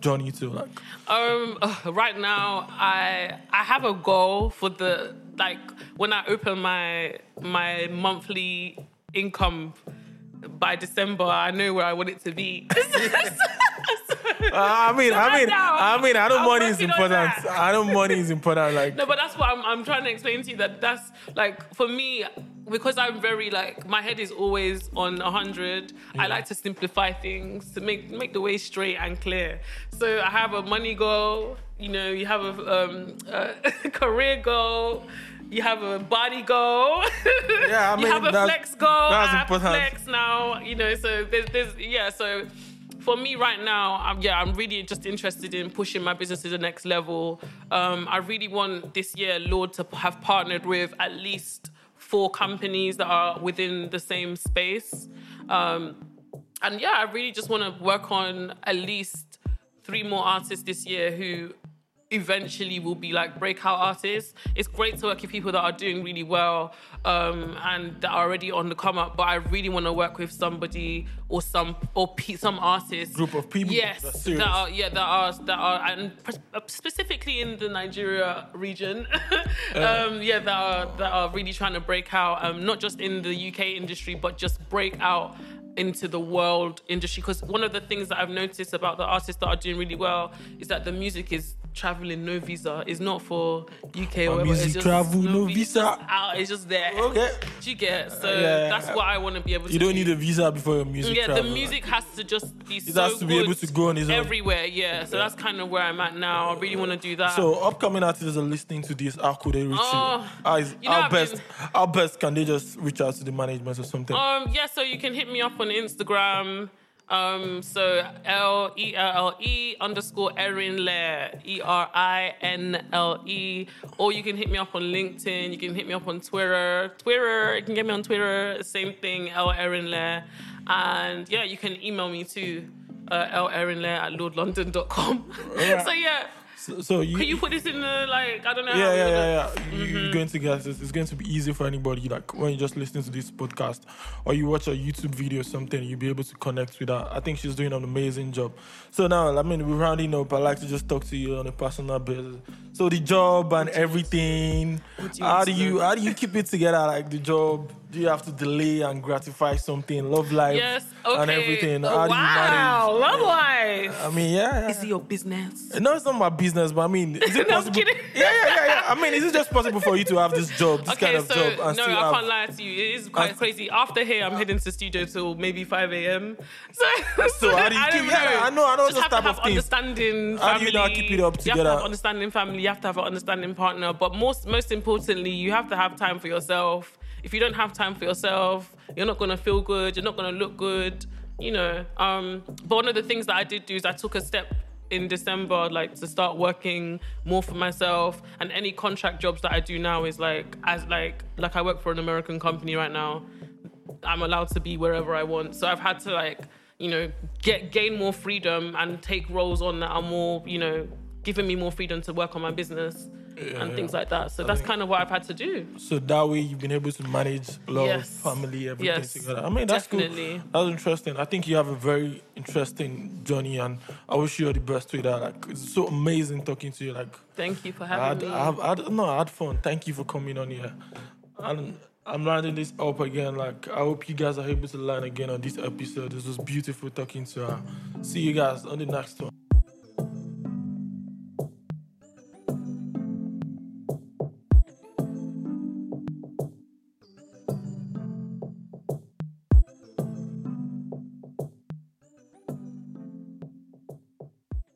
journey 0.00 0.32
to? 0.32 0.50
Like, 0.50 0.68
Um, 1.08 1.58
right 2.02 2.18
now, 2.18 2.66
I 2.70 3.38
I 3.50 3.62
have 3.64 3.84
a 3.84 3.92
goal 3.94 4.50
for 4.50 4.68
the 4.70 5.14
like 5.38 5.58
when 5.96 6.12
I 6.12 6.24
open 6.26 6.58
my 6.60 7.18
my 7.40 7.88
monthly 7.92 8.78
income 9.14 9.74
by 10.58 10.76
December, 10.76 11.24
I 11.24 11.50
know 11.50 11.72
where 11.74 11.86
I 11.86 11.92
want 11.92 12.08
it 12.10 12.20
to 12.24 12.32
be. 12.32 12.68
Uh, 14.52 14.52
I 14.54 14.92
mean, 14.92 15.12
I 15.12 15.38
mean, 15.38 15.48
now, 15.48 15.76
I 15.78 16.00
mean, 16.00 16.16
I 16.16 16.28
know 16.28 16.38
I'm 16.38 16.46
money 16.46 16.66
is 16.66 16.80
important. 16.80 17.30
I 17.50 17.72
know 17.72 17.84
money 17.84 18.18
is 18.18 18.30
important. 18.30 18.74
Like, 18.74 18.94
No, 19.00 19.04
but 19.06 19.16
that's 19.16 19.36
what 19.36 19.50
I'm, 19.50 19.64
I'm 19.64 19.84
trying 19.84 20.04
to 20.04 20.10
explain 20.10 20.42
to 20.42 20.50
you 20.50 20.56
that 20.58 20.80
that's 20.80 21.02
like 21.34 21.74
for 21.74 21.88
me 21.88 22.24
because 22.70 22.98
I'm 22.98 23.20
very 23.20 23.50
like 23.50 23.88
my 23.88 24.02
head 24.02 24.18
is 24.18 24.30
always 24.30 24.90
on 24.96 25.18
100. 25.18 25.92
I 26.18 26.26
like 26.26 26.46
to 26.46 26.54
simplify 26.54 27.12
things 27.12 27.70
to 27.72 27.80
make 27.80 28.10
make 28.10 28.32
the 28.32 28.40
way 28.40 28.58
straight 28.58 28.96
and 28.96 29.20
clear. 29.20 29.60
So 29.98 30.20
I 30.20 30.30
have 30.30 30.52
a 30.54 30.62
money 30.62 30.94
goal. 30.94 31.56
You 31.78 31.90
know, 31.90 32.10
you 32.10 32.26
have 32.26 32.42
a, 32.42 32.84
um, 32.84 33.18
a 33.28 33.90
career 33.90 34.40
goal. 34.42 35.04
You 35.50 35.62
have 35.62 35.82
a 35.82 35.98
body 35.98 36.42
goal. 36.42 37.04
Yeah, 37.68 37.92
I 37.92 37.96
mean, 37.96 38.06
you 38.06 38.12
have 38.12 38.24
a 38.24 38.32
flex 38.32 38.74
goal. 38.74 38.88
I 38.88 39.26
have 39.26 39.46
flex 39.46 40.06
now. 40.06 40.60
You 40.60 40.74
know, 40.74 40.94
so 40.94 41.24
there's, 41.24 41.46
there's 41.52 41.76
yeah. 41.78 42.10
So 42.10 42.46
for 43.00 43.16
me 43.16 43.36
right 43.36 43.62
now, 43.62 44.00
I'm, 44.02 44.20
yeah, 44.20 44.40
I'm 44.40 44.52
really 44.54 44.82
just 44.82 45.06
interested 45.06 45.54
in 45.54 45.70
pushing 45.70 46.02
my 46.02 46.12
business 46.12 46.42
to 46.42 46.48
the 46.48 46.58
next 46.58 46.84
level. 46.84 47.40
Um, 47.70 48.08
I 48.10 48.16
really 48.16 48.48
want 48.48 48.94
this 48.94 49.14
year, 49.16 49.38
Laude, 49.38 49.72
to 49.74 49.86
have 49.92 50.20
partnered 50.20 50.66
with 50.66 50.92
at 50.98 51.12
least 51.12 51.70
companies 52.30 52.96
that 52.96 53.06
are 53.06 53.38
within 53.40 53.90
the 53.90 53.98
same 53.98 54.36
space. 54.36 55.08
Um, 55.48 55.80
and 56.62 56.80
yeah, 56.80 56.94
I 56.96 57.04
really 57.12 57.32
just 57.32 57.48
want 57.48 57.62
to 57.62 57.84
work 57.84 58.10
on 58.10 58.54
at 58.64 58.76
least 58.76 59.38
three 59.84 60.02
more 60.02 60.24
artists 60.24 60.64
this 60.64 60.86
year 60.86 61.10
who 61.12 61.52
eventually 62.10 62.78
will 62.78 62.94
be 62.94 63.12
like 63.12 63.38
breakout 63.38 63.78
artists. 63.78 64.34
It's 64.54 64.68
great 64.68 64.98
to 64.98 65.06
work 65.06 65.20
with 65.20 65.30
people 65.30 65.52
that 65.52 65.60
are 65.60 65.72
doing 65.72 66.04
really 66.04 66.22
well 66.22 66.74
um, 67.04 67.56
and 67.62 68.00
that 68.00 68.10
are 68.10 68.24
already 68.24 68.52
on 68.52 68.68
the 68.68 68.74
come 68.74 68.98
up. 68.98 69.16
But 69.16 69.24
I 69.24 69.36
really 69.36 69.68
want 69.68 69.86
to 69.86 69.92
work 69.92 70.18
with 70.18 70.30
somebody 70.30 71.06
or 71.28 71.42
some 71.42 71.76
or 71.94 72.14
pe- 72.14 72.36
some 72.36 72.58
artists 72.60 73.16
Group 73.16 73.34
of 73.34 73.50
people 73.50 73.74
Yes, 73.74 74.24
that 74.24 74.40
are 74.40 74.70
yeah 74.70 74.88
that 74.88 74.98
are 74.98 75.32
that 75.32 75.58
are 75.58 75.80
and 75.90 76.12
uh, 76.54 76.60
specifically 76.66 77.40
in 77.40 77.58
the 77.58 77.68
Nigeria 77.68 78.48
region. 78.52 79.06
um, 79.74 80.22
yeah, 80.22 80.38
that 80.38 80.48
are 80.48 80.86
that 80.98 81.12
are 81.12 81.30
really 81.30 81.52
trying 81.52 81.74
to 81.74 81.80
break 81.80 82.14
out. 82.14 82.44
Um, 82.44 82.64
not 82.64 82.80
just 82.80 83.00
in 83.00 83.22
the 83.22 83.48
UK 83.48 83.60
industry, 83.60 84.14
but 84.14 84.38
just 84.38 84.66
break 84.68 85.00
out 85.00 85.36
into 85.76 86.08
the 86.08 86.20
world 86.20 86.80
industry 86.88 87.20
because 87.20 87.42
one 87.42 87.62
of 87.62 87.72
the 87.72 87.80
things 87.80 88.08
that 88.08 88.18
I've 88.18 88.30
noticed 88.30 88.72
about 88.72 88.96
the 88.96 89.04
artists 89.04 89.38
that 89.40 89.46
are 89.46 89.56
doing 89.56 89.76
really 89.76 89.94
well 89.94 90.32
is 90.58 90.68
that 90.68 90.84
the 90.84 90.92
music 90.92 91.32
is 91.32 91.54
traveling 91.76 92.24
no 92.24 92.40
visa. 92.40 92.82
It's 92.86 92.98
not 93.00 93.22
for 93.22 93.66
UK 93.94 94.18
or 94.26 94.30
whatever. 94.30 94.44
music 94.46 94.64
It's 94.66 94.74
just 94.74 94.86
travel, 94.86 95.20
no 95.22 95.44
visa. 95.44 95.98
out. 96.08 96.38
It's 96.38 96.48
just 96.50 96.68
there. 96.68 96.90
Okay. 96.98 97.30
Do 97.60 97.70
you 97.70 97.76
get? 97.76 98.10
So 98.10 98.28
Yeah. 98.32 98.68
that's 98.70 98.88
what 98.88 99.04
I 99.06 99.18
want 99.18 99.36
to 99.36 99.42
be 99.42 99.54
able 99.54 99.66
to. 99.68 99.72
you 99.72 99.78
don't 99.78 99.90
do. 99.90 99.94
need 99.94 100.08
a 100.08 100.14
visa 100.16 100.50
before 100.50 100.76
your 100.76 100.84
music. 100.86 101.14
Yeah, 101.16 101.26
travel, 101.26 101.44
the 101.44 101.50
music 101.50 101.84
has 101.84 102.04
to 102.16 102.24
just 102.24 102.58
be 102.66 102.76
It 102.78 102.94
so 102.94 103.02
has 103.02 103.18
to 103.18 103.26
be 103.26 103.38
able 103.38 103.54
to 103.54 103.66
go 103.68 103.90
on 103.90 103.98
its 103.98 104.08
own. 104.08 104.16
everywhere. 104.16 104.64
Yeah, 104.64 105.04
so 105.04 105.18
that's 105.18 105.34
kind 105.34 105.60
of 105.60 105.68
where 105.68 105.82
I'm 105.82 106.00
at 106.00 106.16
now. 106.16 106.50
I 106.50 106.58
really 106.58 106.76
want 106.76 106.90
to 106.92 106.96
do 106.96 107.14
that. 107.16 107.36
So 107.36 107.54
upcoming 107.62 108.02
artists 108.02 108.36
are 108.36 108.40
listening 108.40 108.82
to 108.82 108.94
this. 108.94 109.14
How 109.16 109.34
could 109.34 109.54
they 109.54 109.62
reach 109.64 109.78
Oh, 109.80 110.18
you? 110.22 110.28
How, 110.44 110.56
is, 110.56 110.74
you 110.82 110.88
know, 110.88 111.02
how 111.02 111.08
best? 111.10 111.32
been- 111.34 111.42
How 111.74 111.86
best 111.86 112.18
can 112.18 112.34
they 112.34 112.44
just 112.44 112.78
reach 112.78 113.00
out 113.00 113.14
to 113.16 113.24
the 113.24 113.32
management 113.32 113.78
or 113.78 113.84
something? 113.84 114.16
Um, 114.16 114.48
yeah, 114.52 114.66
so 114.66 114.80
you 114.82 114.98
can 114.98 115.12
hit 115.14 115.30
me 115.30 115.40
up 115.42 115.60
on 115.60 115.68
Instagram. 115.68 116.70
Um, 117.08 117.62
so 117.62 118.04
L 118.24 118.72
E 118.76 118.94
L 118.96 119.12
L 119.16 119.36
E 119.40 119.76
underscore 119.80 120.30
Erinle, 120.32 121.40
E 121.46 121.60
R 121.60 121.88
I 121.94 122.34
N 122.40 122.84
L 122.92 123.22
E. 123.26 123.66
Or 123.98 124.12
you 124.12 124.22
can 124.22 124.36
hit 124.36 124.50
me 124.50 124.58
up 124.58 124.74
on 124.74 124.82
LinkedIn. 124.82 125.52
You 125.52 125.58
can 125.58 125.74
hit 125.74 125.86
me 125.86 125.94
up 125.94 126.08
on 126.08 126.20
Twitter. 126.20 126.92
Twitter, 126.98 127.56
you 127.56 127.62
can 127.62 127.74
get 127.74 127.86
me 127.86 127.92
on 127.92 128.02
Twitter. 128.02 128.58
Same 128.62 128.92
thing, 128.94 129.30
L 129.30 129.52
Erinle. 129.52 130.24
And 130.66 131.28
yeah, 131.28 131.44
you 131.44 131.56
can 131.56 131.80
email 131.82 132.08
me 132.08 132.24
too, 132.24 132.66
uh, 133.10 133.28
L 133.30 133.48
Erinle 133.50 133.86
at 133.86 134.12
laudelondon.com. 134.12 135.32
Alright. 135.50 135.84
so 135.86 135.92
yeah. 135.92 136.26
So, 136.66 136.80
so 136.80 137.00
you, 137.00 137.16
Can 137.16 137.28
you 137.28 137.36
put 137.36 137.52
this 137.52 137.64
in 137.64 137.80
the 137.80 138.06
like? 138.08 138.44
I 138.44 138.52
don't 138.52 138.66
know. 138.66 138.72
yeah, 138.72 138.92
yeah, 138.92 139.08
yeah, 139.08 139.26
yeah. 139.34 139.50
Mm-hmm. 139.54 139.96
You're 139.96 140.12
going 140.12 140.26
to 140.26 140.38
get 140.40 140.64
this. 140.64 140.80
It's 140.80 140.90
going 140.90 141.06
to 141.06 141.14
be 141.14 141.24
easy 141.32 141.52
for 141.52 141.64
anybody. 141.64 142.08
Like 142.08 142.34
when 142.34 142.50
you 142.50 142.56
just 142.56 142.76
listen 142.76 143.04
to 143.04 143.10
this 143.10 143.30
podcast 143.30 143.82
or 144.24 144.34
you 144.34 144.46
watch 144.46 144.66
a 144.66 144.72
YouTube 144.72 145.14
video 145.14 145.42
or 145.42 145.44
something, 145.44 145.80
you'll 145.80 145.98
be 145.98 146.08
able 146.08 146.24
to 146.24 146.34
connect 146.36 146.80
with 146.80 146.88
her. 146.88 147.08
I 147.08 147.20
think 147.20 147.38
she's 147.38 147.54
doing 147.54 147.72
an 147.72 147.84
amazing 147.84 148.32
job. 148.32 148.52
So 148.90 149.06
now, 149.06 149.38
I 149.38 149.42
mean, 149.42 149.68
we're 149.68 149.76
rounding 149.76 150.12
up. 150.14 150.32
I 150.32 150.38
like 150.38 150.58
to 150.58 150.66
just 150.66 150.88
talk 150.88 151.04
to 151.04 151.16
you 151.16 151.36
on 151.36 151.46
a 151.46 151.52
personal 151.52 152.00
basis. 152.00 152.36
So 152.72 152.88
the 152.88 152.98
job 152.98 153.52
and 153.52 153.68
everything. 153.70 154.80
How 155.20 155.44
do 155.44 155.52
you 155.52 155.80
how 155.80 155.94
do 155.94 156.00
you 156.00 156.14
keep 156.14 156.34
it 156.34 156.46
together? 156.46 156.78
Like 156.78 157.10
the 157.10 157.18
job, 157.18 157.72
do 157.90 158.00
you 158.00 158.08
have 158.08 158.22
to 158.22 158.32
delay 158.32 158.80
and 158.82 159.02
gratify 159.02 159.56
something? 159.56 160.10
Love 160.10 160.32
life 160.32 160.56
Yes. 160.56 160.84
Okay. 161.04 161.22
and 161.22 161.30
everything. 161.30 161.84
Oh, 161.84 161.88
How 161.88 162.06
do 162.08 162.14
you 162.14 162.18
wow. 162.20 162.88
manage? 162.88 163.00
Love 163.00 163.20
life. 163.20 164.04
I 164.04 164.10
mean, 164.10 164.34
yeah. 164.34 164.60
yeah. 164.62 164.68
Is 164.70 164.82
it 164.82 164.88
your 164.88 165.00
business? 165.00 165.72
No, 165.78 165.94
it's 165.94 166.04
not 166.04 166.16
my 166.16 166.28
business, 166.28 166.72
but 166.72 166.82
I 166.82 166.86
mean, 166.88 167.16
is 167.16 167.36
it 167.36 167.48
No, 167.48 167.56
I'm 167.58 167.62
possible? 167.62 167.74
kidding. 167.74 167.96
Yeah, 168.14 168.22
yeah, 168.22 168.46
yeah, 168.54 168.66
yeah. 168.66 168.82
I 168.88 168.94
mean, 169.00 169.14
is 169.14 169.24
it 169.24 169.32
just 169.32 169.50
possible 169.50 169.80
for 169.80 169.96
you 169.96 170.04
to 170.04 170.16
have 170.18 170.32
this 170.32 170.48
job, 170.58 170.80
this 170.80 170.90
Okay, 170.94 171.06
kind 171.06 171.16
of 171.18 171.26
so 171.26 171.34
job, 171.34 171.68
and 171.68 171.76
no, 171.76 171.82
still 171.84 171.96
I 171.96 172.00
have? 172.02 172.14
can't 172.14 172.26
lie 172.26 172.46
to 172.46 172.62
you. 172.62 172.72
It 172.72 172.94
is 173.00 173.08
quite 173.08 173.30
And- 173.30 173.38
crazy. 173.38 173.70
After 173.70 174.04
here, 174.04 174.24
I'm 174.24 174.32
heading 174.34 174.58
to 174.58 174.72
studio 174.72 175.04
till 175.04 175.34
maybe 175.36 175.62
5 175.64 175.92
a.m. 175.92 176.36
So, 176.72 176.84
So 177.38 177.56
how 177.56 177.68
do 177.68 177.74
you 177.76 177.80
I 177.80 177.84
keep- 177.90 178.00
don't 178.00 178.06
yeah, 178.10 178.24
know. 178.24 178.40
I 178.42 178.50
know- 178.50 178.66
I 178.66 178.76
know 178.76 178.88
Just 178.88 179.00
have 179.00 179.10
to 179.10 179.20
have 179.20 179.36
things. 179.36 179.46
understanding 179.46 180.38
How 180.38 180.58
do 180.58 180.58
family. 180.58 180.66
you 180.66 180.72
now 180.72 180.88
keep 180.88 181.10
it 181.12 181.20
up 181.20 181.36
You 181.44 181.52
have 181.52 181.60
to 181.62 181.70
have 181.70 181.82
understanding 181.82 182.30
family. 182.30 182.62
You 182.62 182.68
have 182.68 182.80
to 182.80 182.88
have 182.88 182.98
an 182.98 183.04
understanding 183.04 183.54
partner. 183.54 183.92
But 183.92 184.14
most, 184.14 184.46
most 184.46 184.72
importantly, 184.72 185.30
you 185.30 185.52
have 185.52 185.68
to 185.70 185.76
have 185.76 185.94
time 185.96 186.18
for 186.18 186.26
yourself. 186.26 186.98
If 187.26 187.34
you 187.34 187.40
don't 187.40 187.56
have 187.56 187.72
time 187.72 187.96
for 187.96 188.04
yourself, 188.04 188.72
you're 188.96 189.04
not 189.04 189.18
gonna 189.18 189.36
feel 189.36 189.60
good. 189.60 189.96
You're 189.96 190.04
not 190.04 190.16
gonna 190.16 190.38
look 190.38 190.56
good. 190.56 191.04
You 191.40 191.50
know. 191.50 191.84
Um, 191.96 192.44
but 192.68 192.76
one 192.76 192.86
of 192.86 192.94
the 192.94 193.02
things 193.02 193.26
that 193.26 193.34
I 193.34 193.42
did 193.42 193.66
do 193.66 193.74
is 193.74 193.84
I 193.84 193.90
took 193.90 194.14
a 194.14 194.20
step 194.20 194.54
in 194.90 195.08
December, 195.08 195.68
like 195.68 195.96
to 195.96 196.06
start 196.06 196.36
working 196.36 197.00
more 197.24 197.42
for 197.42 197.54
myself. 197.54 198.22
And 198.38 198.52
any 198.52 198.70
contract 198.70 199.20
jobs 199.20 199.42
that 199.42 199.52
I 199.52 199.58
do 199.58 199.76
now 199.76 200.04
is 200.04 200.20
like 200.20 200.56
as 200.62 200.86
like 200.86 201.24
like 201.36 201.56
I 201.56 201.62
work 201.62 201.82
for 201.82 201.90
an 201.90 201.98
American 201.98 202.38
company 202.38 202.76
right 202.76 202.92
now. 202.92 203.26
I'm 204.04 204.22
allowed 204.22 204.50
to 204.50 204.60
be 204.60 204.76
wherever 204.76 205.12
I 205.12 205.24
want. 205.24 205.56
So 205.56 205.66
I've 205.66 205.80
had 205.80 205.98
to 206.06 206.12
like 206.12 206.42
you 206.78 206.88
know 206.88 207.10
get 207.42 207.72
gain 207.72 207.98
more 207.98 208.12
freedom 208.12 208.76
and 208.78 209.02
take 209.02 209.28
roles 209.30 209.62
on 209.62 209.80
that 209.80 209.88
are 209.88 210.00
more 210.00 210.44
you 210.46 210.60
know 210.60 210.86
giving 211.24 211.48
me 211.48 211.56
more 211.56 211.72
freedom 211.72 212.00
to 212.02 212.12
work 212.12 212.36
on 212.36 212.42
my 212.42 212.52
business 212.52 213.08
and 213.36 213.74
things 213.74 213.92
like 213.92 214.08
that. 214.08 214.30
So 214.32 214.44
that's 214.44 214.60
kind 214.62 214.80
of 214.82 214.88
what 214.88 215.00
I've 215.00 215.10
had 215.10 215.24
to 215.24 215.34
do. 215.34 215.66
So 215.76 215.98
that 215.98 216.28
way 216.28 216.40
you've 216.40 216.58
been 216.58 216.72
able 216.72 216.90
to 216.92 217.02
manage 217.08 217.48
love, 217.68 217.86
Yes. 217.86 218.08
family, 218.08 218.68
everything 218.68 218.86
Yes. 218.96 219.12
together. 219.12 219.42
I 219.44 219.48
mean, 219.50 219.66
that's 219.66 219.86
Definitely. 219.86 220.38
cool. 220.38 220.48
That's 220.52 220.70
interesting. 220.70 221.16
I 221.16 221.24
think 221.26 221.46
you 221.46 221.56
have 221.56 221.68
a 221.68 221.74
very 221.76 222.22
interesting 222.34 223.20
journey, 223.24 223.58
and 223.58 223.78
I 224.08 224.16
wish 224.16 224.38
you 224.38 224.46
all 224.46 224.52
the 224.52 224.60
best 224.60 224.92
with 224.92 225.02
that. 225.02 225.20
Like, 225.20 225.46
it's 225.50 225.72
so 225.74 225.86
amazing 225.86 226.44
talking 226.44 226.72
to 226.72 226.84
you. 226.84 226.92
Like, 226.92 227.14
Thank 227.34 227.64
you 227.64 227.72
for 227.72 227.84
I 227.84 227.86
having 227.88 228.06
had, 228.06 228.22
me. 228.22 228.28
I 228.34 228.44
have, 228.44 228.60
I 228.60 228.68
had, 228.68 228.90
no, 228.92 229.04
I 229.04 229.18
had 229.18 229.30
fun. 229.30 229.58
Thank 229.62 229.86
you 229.86 229.94
for 229.94 230.04
coming 230.04 230.38
on 230.38 230.50
here. 230.50 230.72
And 231.38 231.78
I'm 232.06 232.24
rounding 232.24 232.54
this 232.54 232.72
up 232.78 233.00
again. 233.00 233.34
Like, 233.34 233.68
I 233.68 233.78
hope 233.78 234.08
you 234.08 234.14
guys 234.14 234.38
are 234.38 234.48
able 234.48 234.68
to 234.68 234.78
learn 234.78 235.04
again 235.04 235.28
on 235.28 235.40
this 235.40 235.58
episode. 235.58 236.12
This 236.12 236.26
was 236.26 236.38
beautiful 236.38 236.88
talking 236.88 237.24
to 237.26 237.40
her. 237.46 237.62
See 238.02 238.20
you 238.20 238.32
guys 238.32 238.64
on 238.64 238.78
the 238.78 238.86
next 238.86 239.20
one. 239.20 239.32